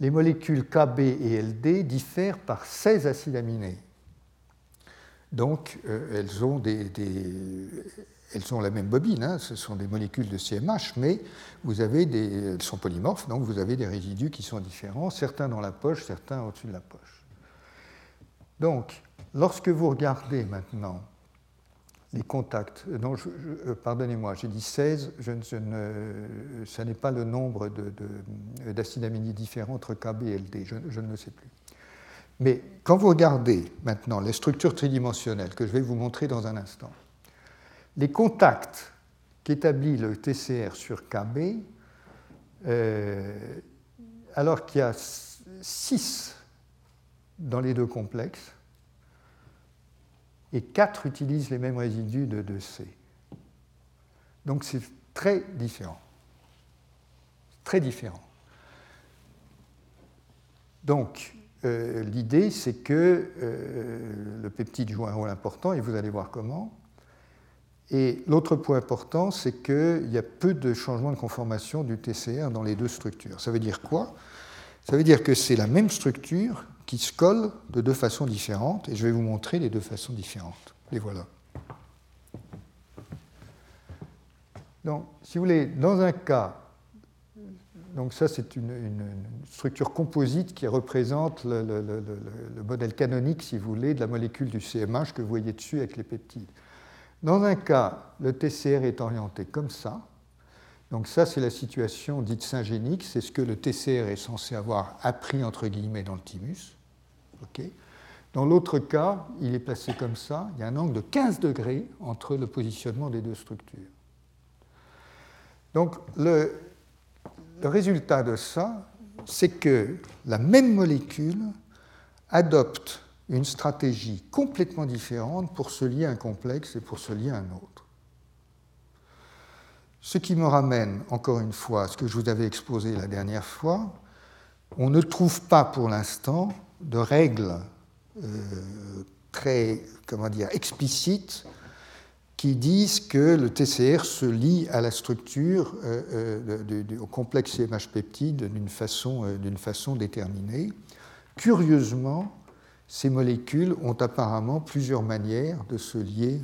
Les 0.00 0.08
molécules 0.08 0.64
KB 0.64 1.00
et 1.00 1.42
LD 1.42 1.86
diffèrent 1.86 2.38
par 2.38 2.64
16 2.64 3.06
acides 3.06 3.36
aminés. 3.36 3.76
Donc, 5.30 5.78
euh, 5.86 6.24
elles, 6.24 6.42
ont 8.54 8.60
la 8.62 8.70
même 8.70 8.86
bobine, 8.86 9.22
hein. 9.22 9.38
ce 9.38 9.56
sont 9.56 9.76
des 9.76 9.88
molécules 9.88 10.30
de 10.30 10.38
CMH, 10.38 10.94
mais 10.96 11.20
elles 11.68 12.62
sont 12.62 12.78
polymorphes, 12.78 13.28
donc 13.28 13.42
vous 13.42 13.58
avez 13.58 13.76
des 13.76 13.86
résidus 13.86 14.30
qui 14.30 14.42
sont 14.42 14.60
différents, 14.60 15.10
certains 15.10 15.50
dans 15.50 15.60
la 15.60 15.72
poche, 15.72 16.02
certains 16.02 16.40
au-dessus 16.40 16.68
de 16.68 16.72
la 16.72 16.80
poche. 16.80 17.26
Donc, 18.58 19.02
lorsque 19.34 19.68
vous 19.68 19.90
regardez 19.90 20.44
maintenant 20.44 21.02
les 22.12 22.22
contacts. 22.22 22.84
Euh, 22.88 22.98
euh, 23.66 23.74
pardonnez-moi, 23.74 24.34
j'ai 24.34 24.48
dit 24.48 24.60
16, 24.60 25.12
je, 25.18 25.56
ne, 25.56 26.64
ça 26.64 26.84
n'est 26.84 26.94
pas 26.94 27.10
le 27.10 27.24
nombre 27.24 27.70
d'acides 28.66 29.04
aminés 29.04 29.32
différents 29.32 29.74
entre 29.74 29.94
KB 29.94 30.22
et 30.22 30.38
LD, 30.38 30.64
je, 30.64 31.00
ne 31.00 31.10
le 31.10 31.16
sais 31.16 31.30
plus. 31.30 31.48
Mais 32.40 32.62
quand 32.84 32.96
vous 32.96 33.08
regardez 33.08 33.70
maintenant 33.84 34.20
les 34.20 34.32
structures 34.32 34.74
tridimensionnelles 34.74 35.54
que 35.54 35.66
je 35.66 35.72
vais 35.72 35.80
vous 35.80 35.96
montrer 35.96 36.28
dans 36.28 36.46
un 36.46 36.56
instant, 36.56 36.90
les 37.96 38.10
contacts 38.10 38.92
qu'établit 39.44 39.96
le 39.96 40.16
TCR 40.16 40.74
sur 40.74 41.08
KB, 41.08 41.58
euh, 42.66 43.60
alors 44.34 44.66
qu'il 44.66 44.78
y 44.78 44.82
a 44.82 44.92
6 45.60 46.36
dans 47.38 47.60
les 47.60 47.74
deux 47.74 47.86
complexes, 47.86 48.52
et 50.52 50.62
4 50.62 51.06
utilisent 51.06 51.50
les 51.50 51.58
mêmes 51.58 51.76
résidus 51.76 52.26
de 52.26 52.42
2C. 52.42 52.84
Donc 54.46 54.64
c'est 54.64 54.82
très 55.14 55.44
différent. 55.54 56.00
Très 57.64 57.80
différent. 57.80 58.22
Donc 60.84 61.34
euh, 61.64 62.02
l'idée, 62.04 62.50
c'est 62.50 62.74
que 62.74 63.30
euh, 63.42 64.40
le 64.42 64.50
peptide 64.50 64.90
joue 64.90 65.06
un 65.06 65.12
rôle 65.12 65.28
important, 65.28 65.72
et 65.72 65.80
vous 65.80 65.96
allez 65.96 66.10
voir 66.10 66.30
comment. 66.30 66.72
Et 67.90 68.22
l'autre 68.26 68.54
point 68.54 68.78
important, 68.78 69.30
c'est 69.30 69.62
qu'il 69.62 70.08
y 70.10 70.18
a 70.18 70.22
peu 70.22 70.54
de 70.54 70.74
changements 70.74 71.10
de 71.10 71.16
conformation 71.16 71.84
du 71.84 71.98
TCR 71.98 72.50
dans 72.50 72.62
les 72.62 72.74
deux 72.74 72.88
structures. 72.88 73.40
Ça 73.40 73.50
veut 73.50 73.58
dire 73.58 73.80
quoi? 73.80 74.14
Ça 74.88 74.96
veut 74.96 75.04
dire 75.04 75.22
que 75.22 75.34
c'est 75.34 75.56
la 75.56 75.66
même 75.66 75.90
structure 75.90 76.64
qui 76.88 76.96
se 76.96 77.12
collent 77.12 77.50
de 77.68 77.82
deux 77.82 77.92
façons 77.92 78.24
différentes, 78.24 78.88
et 78.88 78.96
je 78.96 79.04
vais 79.04 79.12
vous 79.12 79.20
montrer 79.20 79.58
les 79.58 79.68
deux 79.68 79.78
façons 79.78 80.14
différentes. 80.14 80.74
Les 80.90 80.98
voilà. 80.98 81.26
Donc, 84.86 85.04
si 85.22 85.36
vous 85.36 85.44
voulez, 85.44 85.66
dans 85.66 86.00
un 86.00 86.12
cas, 86.12 86.56
donc 87.94 88.14
ça 88.14 88.26
c'est 88.26 88.56
une, 88.56 89.04
structure 89.50 89.92
composite 89.92 90.54
qui 90.54 90.66
représente 90.66 91.44
le, 91.44 91.62
le, 91.62 92.62
modèle 92.62 92.94
canonique, 92.94 93.42
si 93.42 93.58
vous 93.58 93.74
voulez, 93.74 93.92
de 93.92 94.00
la 94.00 94.06
molécule 94.06 94.48
du 94.48 94.62
CMH 94.62 95.12
que 95.14 95.20
vous 95.20 95.28
voyez 95.28 95.52
dessus 95.52 95.76
avec 95.76 95.98
les 95.98 96.04
peptides. 96.04 96.50
Dans 97.22 97.42
un 97.42 97.54
cas, 97.54 98.14
le 98.18 98.32
TCR 98.32 98.84
est 98.84 99.02
orienté 99.02 99.44
comme 99.44 99.68
ça, 99.68 100.00
donc 100.90 101.06
ça, 101.06 101.26
c'est 101.26 101.42
la 101.42 101.50
situation 101.50 102.22
dite 102.22 102.42
syngénique, 102.42 103.04
c'est 103.04 103.20
ce 103.20 103.30
que 103.30 103.42
le 103.42 103.56
TCR 103.56 104.08
est 104.08 104.16
censé 104.16 104.54
avoir 104.54 104.96
appris, 105.02 105.44
entre 105.44 105.68
guillemets, 105.68 106.02
dans 106.02 106.14
le 106.14 106.22
thymus. 106.22 106.77
Dans 108.32 108.44
l'autre 108.44 108.78
cas, 108.78 109.26
il 109.40 109.54
est 109.54 109.58
placé 109.58 109.94
comme 109.94 110.16
ça, 110.16 110.50
il 110.54 110.60
y 110.60 110.62
a 110.62 110.66
un 110.68 110.76
angle 110.76 110.94
de 110.94 111.00
15 111.00 111.40
degrés 111.40 111.86
entre 112.00 112.36
le 112.36 112.46
positionnement 112.46 113.10
des 113.10 113.20
deux 113.20 113.34
structures. 113.34 113.78
Donc 115.74 115.96
le, 116.16 116.60
le 117.62 117.68
résultat 117.68 118.22
de 118.22 118.36
ça, 118.36 118.90
c'est 119.24 119.48
que 119.48 119.96
la 120.26 120.38
même 120.38 120.74
molécule 120.74 121.42
adopte 122.30 123.02
une 123.28 123.44
stratégie 123.44 124.24
complètement 124.30 124.86
différente 124.86 125.54
pour 125.54 125.70
se 125.70 125.84
lier 125.84 126.06
à 126.06 126.10
un 126.10 126.16
complexe 126.16 126.76
et 126.76 126.80
pour 126.80 126.98
se 126.98 127.12
lier 127.12 127.30
à 127.30 127.36
un 127.36 127.50
autre. 127.52 127.84
Ce 130.00 130.16
qui 130.18 130.34
me 130.34 130.46
ramène 130.46 131.02
encore 131.10 131.40
une 131.40 131.52
fois 131.52 131.84
à 131.84 131.88
ce 131.88 131.96
que 131.96 132.06
je 132.06 132.14
vous 132.14 132.28
avais 132.28 132.46
exposé 132.46 132.94
la 132.94 133.06
dernière 133.06 133.44
fois, 133.44 133.92
on 134.78 134.90
ne 134.90 135.00
trouve 135.00 135.42
pas 135.42 135.64
pour 135.64 135.88
l'instant 135.88 136.48
de 136.80 136.98
règles 136.98 137.60
euh, 138.22 139.04
très 139.32 139.82
comment 140.06 140.28
dire, 140.28 140.48
explicites 140.52 141.44
qui 142.36 142.54
disent 142.56 143.00
que 143.00 143.36
le 143.36 143.50
TCR 143.50 144.04
se 144.04 144.24
lie 144.24 144.68
à 144.70 144.80
la 144.80 144.90
structure, 144.90 145.74
euh, 145.84 146.40
euh, 146.70 146.98
au 147.00 147.06
complexe 147.06 147.56
CMH 147.56 147.88
peptide 147.92 148.50
d'une 148.52 148.68
façon, 148.68 149.24
façon, 149.56 149.96
déterminée. 149.96 150.72
Curieusement, 151.36 152.34
ces 152.86 153.10
molécules 153.10 153.74
ont 153.82 153.94
apparemment 153.94 154.60
plusieurs 154.60 155.02
manières 155.02 155.64
de 155.68 155.76
se 155.76 155.98
lier 155.98 156.40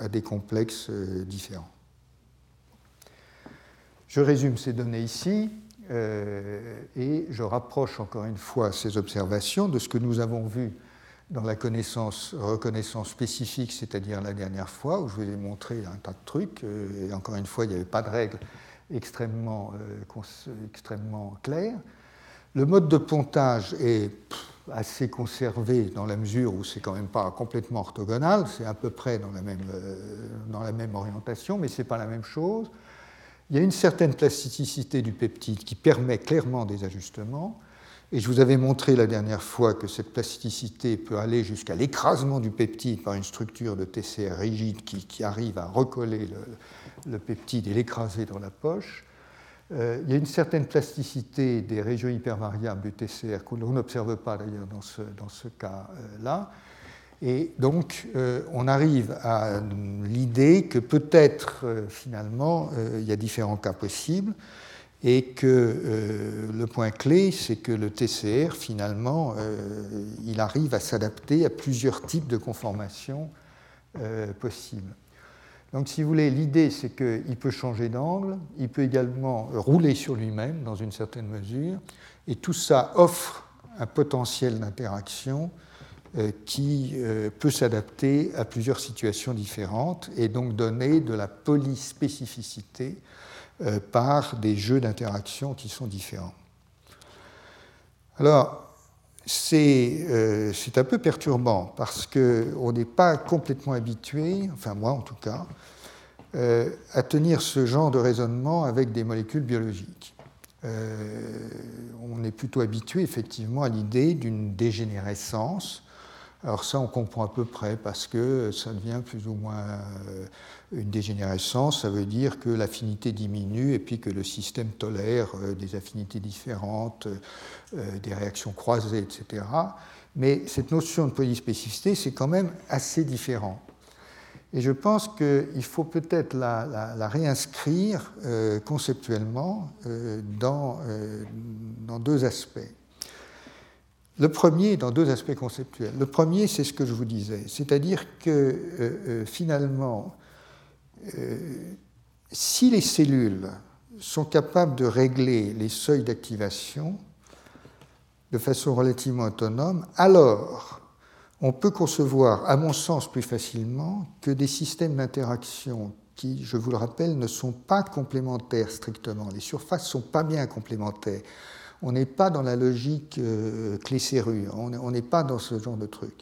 à 0.00 0.08
des 0.08 0.20
complexes 0.20 0.90
différents. 0.90 1.68
Je 4.08 4.20
résume 4.20 4.56
ces 4.56 4.72
données 4.72 5.02
ici. 5.02 5.50
Euh, 5.90 6.80
et 6.96 7.26
je 7.30 7.42
rapproche 7.42 8.00
encore 8.00 8.24
une 8.24 8.36
fois 8.36 8.72
ces 8.72 8.96
observations 8.96 9.68
de 9.68 9.78
ce 9.78 9.88
que 9.88 9.98
nous 9.98 10.20
avons 10.20 10.46
vu 10.46 10.72
dans 11.30 11.42
la 11.42 11.56
connaissance, 11.56 12.34
reconnaissance 12.38 13.10
spécifique, 13.10 13.72
c'est-à-dire 13.72 14.20
la 14.20 14.32
dernière 14.32 14.68
fois, 14.68 15.00
où 15.00 15.08
je 15.08 15.16
vous 15.16 15.22
ai 15.22 15.36
montré 15.36 15.84
un 15.84 15.96
tas 15.96 16.12
de 16.12 16.24
trucs, 16.24 16.62
euh, 16.64 17.08
et 17.08 17.12
encore 17.12 17.34
une 17.36 17.46
fois, 17.46 17.64
il 17.64 17.68
n'y 17.68 17.74
avait 17.74 17.84
pas 17.84 18.02
de 18.02 18.10
règles 18.10 18.38
extrêmement, 18.92 19.72
euh, 19.74 20.02
claires. 21.42 21.78
Le 22.54 22.64
mode 22.64 22.88
de 22.88 22.96
pontage 22.96 23.74
est 23.74 24.10
assez 24.72 25.10
conservé 25.10 25.84
dans 25.84 26.06
la 26.06 26.16
mesure 26.16 26.54
où 26.54 26.64
c'est 26.64 26.80
quand 26.80 26.92
même 26.92 27.08
pas 27.08 27.30
complètement 27.30 27.80
orthogonal, 27.80 28.46
c'est 28.46 28.64
à 28.64 28.74
peu 28.74 28.90
près 28.90 29.18
dans 29.18 29.30
la 29.30 29.42
même, 29.42 29.60
dans 30.48 30.60
la 30.60 30.72
même 30.72 30.94
orientation, 30.94 31.58
mais 31.58 31.68
ce 31.68 31.82
n'est 31.82 31.88
pas 31.88 31.98
la 31.98 32.06
même 32.06 32.24
chose. 32.24 32.70
Il 33.50 33.56
y 33.56 33.58
a 33.60 33.62
une 33.62 33.70
certaine 33.70 34.14
plasticité 34.14 35.02
du 35.02 35.12
peptide 35.12 35.58
qui 35.58 35.76
permet 35.76 36.18
clairement 36.18 36.64
des 36.64 36.84
ajustements. 36.84 37.60
Et 38.12 38.20
je 38.20 38.28
vous 38.28 38.40
avais 38.40 38.56
montré 38.56 38.94
la 38.94 39.06
dernière 39.06 39.42
fois 39.42 39.74
que 39.74 39.86
cette 39.88 40.12
plasticité 40.12 40.96
peut 40.96 41.18
aller 41.18 41.42
jusqu'à 41.42 41.74
l'écrasement 41.74 42.38
du 42.38 42.50
peptide 42.50 43.02
par 43.02 43.14
une 43.14 43.24
structure 43.24 43.76
de 43.76 43.84
TCR 43.84 44.36
rigide 44.36 44.84
qui, 44.84 45.24
arrive 45.24 45.58
à 45.58 45.66
recoller 45.66 46.28
le, 47.06 47.18
peptide 47.18 47.66
et 47.66 47.74
l'écraser 47.74 48.24
dans 48.24 48.38
la 48.38 48.50
poche. 48.50 49.04
Euh, 49.72 50.00
il 50.04 50.10
y 50.10 50.14
a 50.14 50.16
une 50.16 50.26
certaine 50.26 50.66
plasticité 50.66 51.62
des 51.62 51.82
régions 51.82 52.08
hypervariables 52.08 52.82
du 52.82 52.92
TCR 52.92 53.42
qu'on 53.44 53.56
n'observe 53.56 54.16
pas 54.16 54.36
d'ailleurs 54.36 54.68
dans 54.68 54.82
ce, 54.82 55.02
dans 55.02 55.28
ce 55.28 55.48
cas-là. 55.48 56.52
Et 57.22 57.52
donc, 57.58 58.08
euh, 58.14 58.42
on 58.52 58.68
arrive 58.68 59.16
à 59.22 59.60
l'idée 60.04 60.66
que 60.66 60.78
peut-être, 60.78 61.60
euh, 61.64 61.88
finalement, 61.88 62.70
euh, 62.76 62.98
il 63.00 63.06
y 63.06 63.12
a 63.12 63.16
différents 63.16 63.56
cas 63.56 63.72
possibles, 63.72 64.34
et 65.02 65.22
que 65.22 66.48
le 66.52 66.66
point 66.66 66.90
clé, 66.90 67.30
c'est 67.30 67.56
que 67.56 67.70
le 67.70 67.90
TCR, 67.90 68.56
finalement, 68.56 69.34
il 70.24 70.40
arrive 70.40 70.74
à 70.74 70.80
s'adapter 70.80 71.44
à 71.44 71.50
plusieurs 71.50 72.06
types 72.06 72.26
de 72.26 72.38
conformations 72.38 73.28
possibles. 74.40 74.96
Donc, 75.74 75.88
si 75.88 76.02
vous 76.02 76.08
voulez, 76.08 76.30
l'idée, 76.30 76.70
c'est 76.70 76.96
qu'il 76.96 77.36
peut 77.36 77.50
changer 77.50 77.90
d'angle, 77.90 78.38
il 78.58 78.70
peut 78.70 78.82
également 78.82 79.50
rouler 79.52 79.94
sur 79.94 80.16
lui-même, 80.16 80.64
dans 80.64 80.76
une 80.76 80.92
certaine 80.92 81.28
mesure, 81.28 81.78
et 82.26 82.34
tout 82.34 82.54
ça 82.54 82.92
offre 82.96 83.46
un 83.78 83.86
potentiel 83.86 84.58
d'interaction 84.58 85.50
qui 86.46 86.92
euh, 86.94 87.30
peut 87.30 87.50
s'adapter 87.50 88.34
à 88.34 88.44
plusieurs 88.44 88.80
situations 88.80 89.34
différentes 89.34 90.10
et 90.16 90.28
donc 90.28 90.56
donner 90.56 91.00
de 91.00 91.12
la 91.12 91.28
polyspécificité 91.28 92.96
euh, 93.60 93.80
par 93.92 94.36
des 94.36 94.56
jeux 94.56 94.80
d'interaction 94.80 95.52
qui 95.52 95.68
sont 95.68 95.86
différents. 95.86 96.32
Alors, 98.18 98.62
c'est 99.26 100.06
un 100.76 100.84
peu 100.84 100.98
perturbant 100.98 101.74
parce 101.76 102.06
qu'on 102.06 102.72
n'est 102.72 102.84
pas 102.84 103.16
complètement 103.18 103.72
habitué, 103.72 104.48
enfin 104.54 104.74
moi 104.74 104.92
en 104.92 105.00
tout 105.00 105.16
cas, 105.16 105.46
à 106.92 107.02
tenir 107.02 107.42
ce 107.42 107.66
genre 107.66 107.90
de 107.90 107.98
raisonnement 107.98 108.64
avec 108.64 108.92
des 108.92 109.02
molécules 109.02 109.42
biologiques. 109.42 110.14
on 110.62 112.22
est 112.22 112.30
plutôt 112.30 112.60
habitué 112.60 113.02
effectivement 113.02 113.64
à 113.64 113.68
l'idée 113.68 114.14
d'une 114.14 114.54
dégénérescence 114.54 115.82
alors 116.44 116.64
ça, 116.64 116.78
on 116.78 116.86
comprend 116.86 117.24
à 117.24 117.28
peu 117.28 117.44
près 117.44 117.76
parce 117.76 118.06
que 118.06 118.52
ça 118.52 118.72
devient 118.72 119.00
plus 119.04 119.26
ou 119.26 119.34
moins 119.34 119.56
euh, 119.56 120.26
une 120.72 120.90
dégénérescence. 120.90 121.82
Ça 121.82 121.90
veut 121.90 122.04
dire 122.04 122.38
que 122.38 122.50
l'affinité 122.50 123.12
diminue 123.12 123.72
et 123.72 123.78
puis 123.78 124.00
que 124.00 124.10
le 124.10 124.22
système 124.22 124.68
tolère 124.68 125.30
euh, 125.36 125.54
des 125.54 125.74
affinités 125.76 126.20
différentes, 126.20 127.08
euh, 127.74 127.98
des 128.02 128.12
réactions 128.12 128.52
croisées, 128.52 128.98
etc. 128.98 129.44
Mais 130.14 130.46
cette 130.46 130.72
notion 130.72 131.06
de 131.06 131.12
polyspécificité, 131.12 131.94
c'est 131.94 132.12
quand 132.12 132.28
même 132.28 132.52
assez 132.68 133.04
différent. 133.04 133.60
Et 134.52 134.60
je 134.60 134.72
pense 134.72 135.08
qu'il 135.16 135.64
faut 135.64 135.84
peut-être 135.84 136.34
la, 136.34 137.08
réinscrire 137.08 138.12
conceptuellement 138.64 139.68
dans, 140.38 140.78
deux 141.98 142.24
aspects. 142.24 142.60
Le 144.18 144.28
premier, 144.30 144.76
dans 144.76 144.90
deux 144.90 145.10
aspects 145.10 145.34
conceptuels. 145.34 145.92
Le 145.98 146.06
premier, 146.06 146.46
c'est 146.46 146.64
ce 146.64 146.72
que 146.72 146.86
je 146.86 146.94
vous 146.94 147.04
disais, 147.04 147.44
c'est-à-dire 147.48 148.18
que 148.18 149.24
finalement, 149.26 150.16
si 152.32 152.70
les 152.70 152.80
cellules 152.80 153.50
sont 153.98 154.24
capables 154.24 154.74
de 154.74 154.86
régler 154.86 155.52
les 155.52 155.68
seuils 155.68 156.02
d'activation 156.02 156.98
de 158.32 158.38
façon 158.38 158.74
relativement 158.74 159.24
autonome, 159.24 159.86
alors 159.96 160.80
on 161.42 161.52
peut 161.52 161.70
concevoir, 161.70 162.48
à 162.48 162.56
mon 162.56 162.72
sens 162.72 163.12
plus 163.12 163.22
facilement, 163.22 164.06
que 164.22 164.30
des 164.30 164.46
systèmes 164.46 164.96
d'interaction 164.96 165.92
qui, 166.14 166.42
je 166.42 166.56
vous 166.56 166.70
le 166.70 166.78
rappelle, 166.78 167.18
ne 167.18 167.26
sont 167.26 167.52
pas 167.52 167.82
complémentaires 167.82 168.70
strictement. 168.70 169.28
Les 169.34 169.40
surfaces 169.40 169.84
ne 169.84 169.88
sont 169.88 170.00
pas 170.00 170.22
bien 170.22 170.46
complémentaires. 170.46 171.20
On 171.82 171.92
n'est 171.92 172.06
pas 172.06 172.30
dans 172.30 172.42
la 172.42 172.56
logique 172.56 173.18
euh, 173.18 173.76
clé-serrure, 173.78 174.54
on 174.58 174.90
n'est 174.90 175.02
pas 175.02 175.22
dans 175.22 175.38
ce 175.38 175.58
genre 175.58 175.76
de 175.76 175.86
truc. 175.86 176.14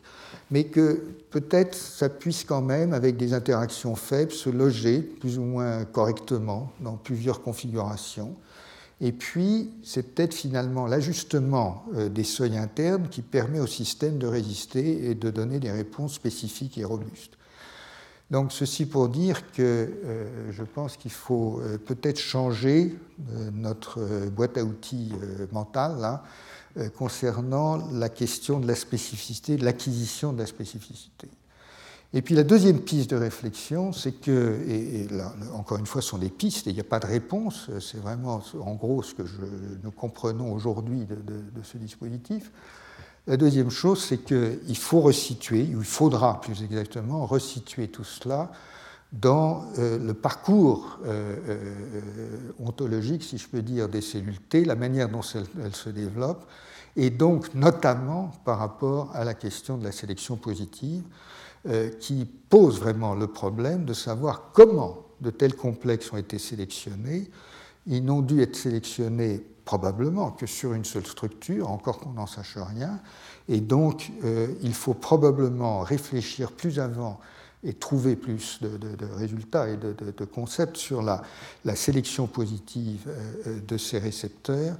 Mais 0.51 0.65
que 0.65 1.03
peut-être 1.31 1.75
ça 1.75 2.09
puisse 2.09 2.45
quand 2.45 2.63
même, 2.63 2.93
avec 2.93 3.17
des 3.17 3.33
interactions 3.33 3.95
faibles, 3.95 4.33
se 4.33 4.51
loger 4.51 5.01
plus 5.01 5.39
ou 5.39 5.43
moins 5.43 5.85
correctement 5.85 6.71
dans 6.81 6.97
plusieurs 6.97 7.43
configurations 7.43 8.37
et 9.01 9.13
puis, 9.13 9.71
c'est 9.83 10.15
peut-être 10.15 10.35
finalement 10.35 10.87
l'ajustement 10.87 11.85
euh, 11.95 12.09
des 12.09 12.25
seuils 12.25 12.57
internes 12.57 13.09
qui 13.11 13.23
permet 13.23 13.61
au 13.61 13.67
système 13.67 14.19
de 14.19 14.27
résister 14.27 15.11
et 15.11 15.15
de 15.15 15.31
donner 15.31 15.59
des 15.59 15.71
réponses 15.71 16.15
spécifiques 16.15 16.79
et 16.79 16.85
robustes. 16.85 17.37
Donc, 18.35 18.51
ceci 18.51 18.87
pour 18.87 19.11
dire 19.11 19.53
que 19.53 19.62
euh, 19.62 20.51
je 20.51 20.64
pense 20.64 20.97
qu'il 20.97 21.12
faut 21.12 21.61
euh, 21.61 21.78
peut-être 21.78 22.18
changer 22.18 22.99
notre 23.53 24.01
boîte 24.26 24.59
à 24.59 24.64
outils 24.64 25.12
mentale 25.53 26.01
là, 26.01 26.24
concernant 26.99 27.76
la 27.93 28.09
question 28.09 28.59
de 28.59 28.66
la 28.66 28.74
spécificité, 28.74 29.57
de 29.57 29.64
l'acquisition 29.64 30.32
de 30.32 30.41
la 30.41 30.47
spécificité. 30.47 31.28
Et 32.12 32.22
puis 32.22 32.35
la 32.35 32.43
deuxième 32.43 32.80
piste 32.80 33.11
de 33.11 33.16
réflexion, 33.16 33.93
c'est 33.93 34.20
que, 34.20 34.59
et, 34.66 35.07
là, 35.12 35.32
encore 35.53 35.78
une 35.78 35.87
fois, 35.87 36.03
ce 36.03 36.09
sont 36.09 36.18
des 36.18 36.28
pistes, 36.28 36.66
et 36.66 36.70
il 36.70 36.74
n'y 36.74 36.80
a 36.80 36.85
pas 36.85 36.99
de 36.99 37.07
réponse, 37.07 37.70
c'est 37.78 38.01
vraiment 38.01 38.43
en 38.61 38.74
gros 38.74 39.05
ce 39.05 39.14
que 39.14 39.22
nous 39.85 39.93
comprenons 39.93 40.53
aujourd'hui 40.53 41.07
de, 41.07 41.62
ce 41.62 41.78
dispositif. 41.78 42.51
La 43.27 43.39
deuxième 43.39 43.70
chose, 43.70 44.05
c'est 44.05 44.18
qu'il 44.18 44.77
faut 44.77 45.01
resituer, 45.01 45.75
ou 45.75 45.79
il 45.79 45.85
faudra 45.85 46.41
plus 46.43 46.62
exactement 46.62 47.25
resituer 47.25 47.89
tout 47.89 48.05
cela 48.05 48.53
dans 49.12 49.64
euh, 49.79 49.99
le 49.99 50.12
parcours 50.12 50.99
euh, 51.07 51.37
euh, 51.49 52.53
ontologique, 52.59 53.22
si 53.22 53.39
je 53.39 53.49
peux 53.49 53.62
dire, 53.62 53.89
des 53.89 54.01
cellules 54.03 54.41
T, 54.41 54.64
la 54.64 54.75
manière 54.75 55.09
dont 55.09 55.22
elles 55.62 55.75
se 55.75 55.89
développent, 55.89 56.47
et 56.97 57.11
donc 57.11 57.55
notamment 57.55 58.33
par 58.45 58.59
rapport 58.59 59.11
à 59.14 59.25
la 59.25 59.35
question 59.35 59.79
de 59.79 59.85
la 59.85 59.93
sélection 59.93 60.37
positive. 60.37 61.03
Qui 61.99 62.27
pose 62.27 62.79
vraiment 62.79 63.14
le 63.14 63.27
problème 63.27 63.87
de 63.87 63.95
savoir 63.95 64.51
comment 64.53 64.99
de 65.22 65.31
tels 65.31 65.57
complexes 65.57 66.12
ont 66.12 66.18
été 66.18 66.37
sélectionnés. 66.37 67.31
Ils 67.87 68.05
n'ont 68.05 68.20
dû 68.20 68.43
être 68.43 68.55
sélectionnés 68.55 69.47
probablement 69.65 70.31
que 70.31 70.47
sur 70.47 70.75
une 70.75 70.85
seule 70.85 71.07
structure, 71.07 71.71
encore 71.71 71.99
qu'on 71.99 72.12
n'en 72.12 72.27
sache 72.27 72.57
rien. 72.57 73.01
Et 73.49 73.61
donc, 73.61 74.12
euh, 74.25 74.49
il 74.62 74.75
faut 74.75 74.95
probablement 74.95 75.81
réfléchir 75.81 76.53
plus 76.53 76.79
avant 76.79 77.21
et 77.65 77.73
trouver 77.73 78.15
plus 78.15 78.61
de, 78.61 79.07
résultats 79.17 79.69
et 79.69 79.77
de, 79.77 80.25
concepts 80.25 80.77
sur 80.77 81.03
la, 81.03 81.23
sélection 81.75 82.27
positive 82.27 83.09
euh, 83.09 83.61
de 83.67 83.79
ces 83.79 83.99
récepteurs 83.99 84.77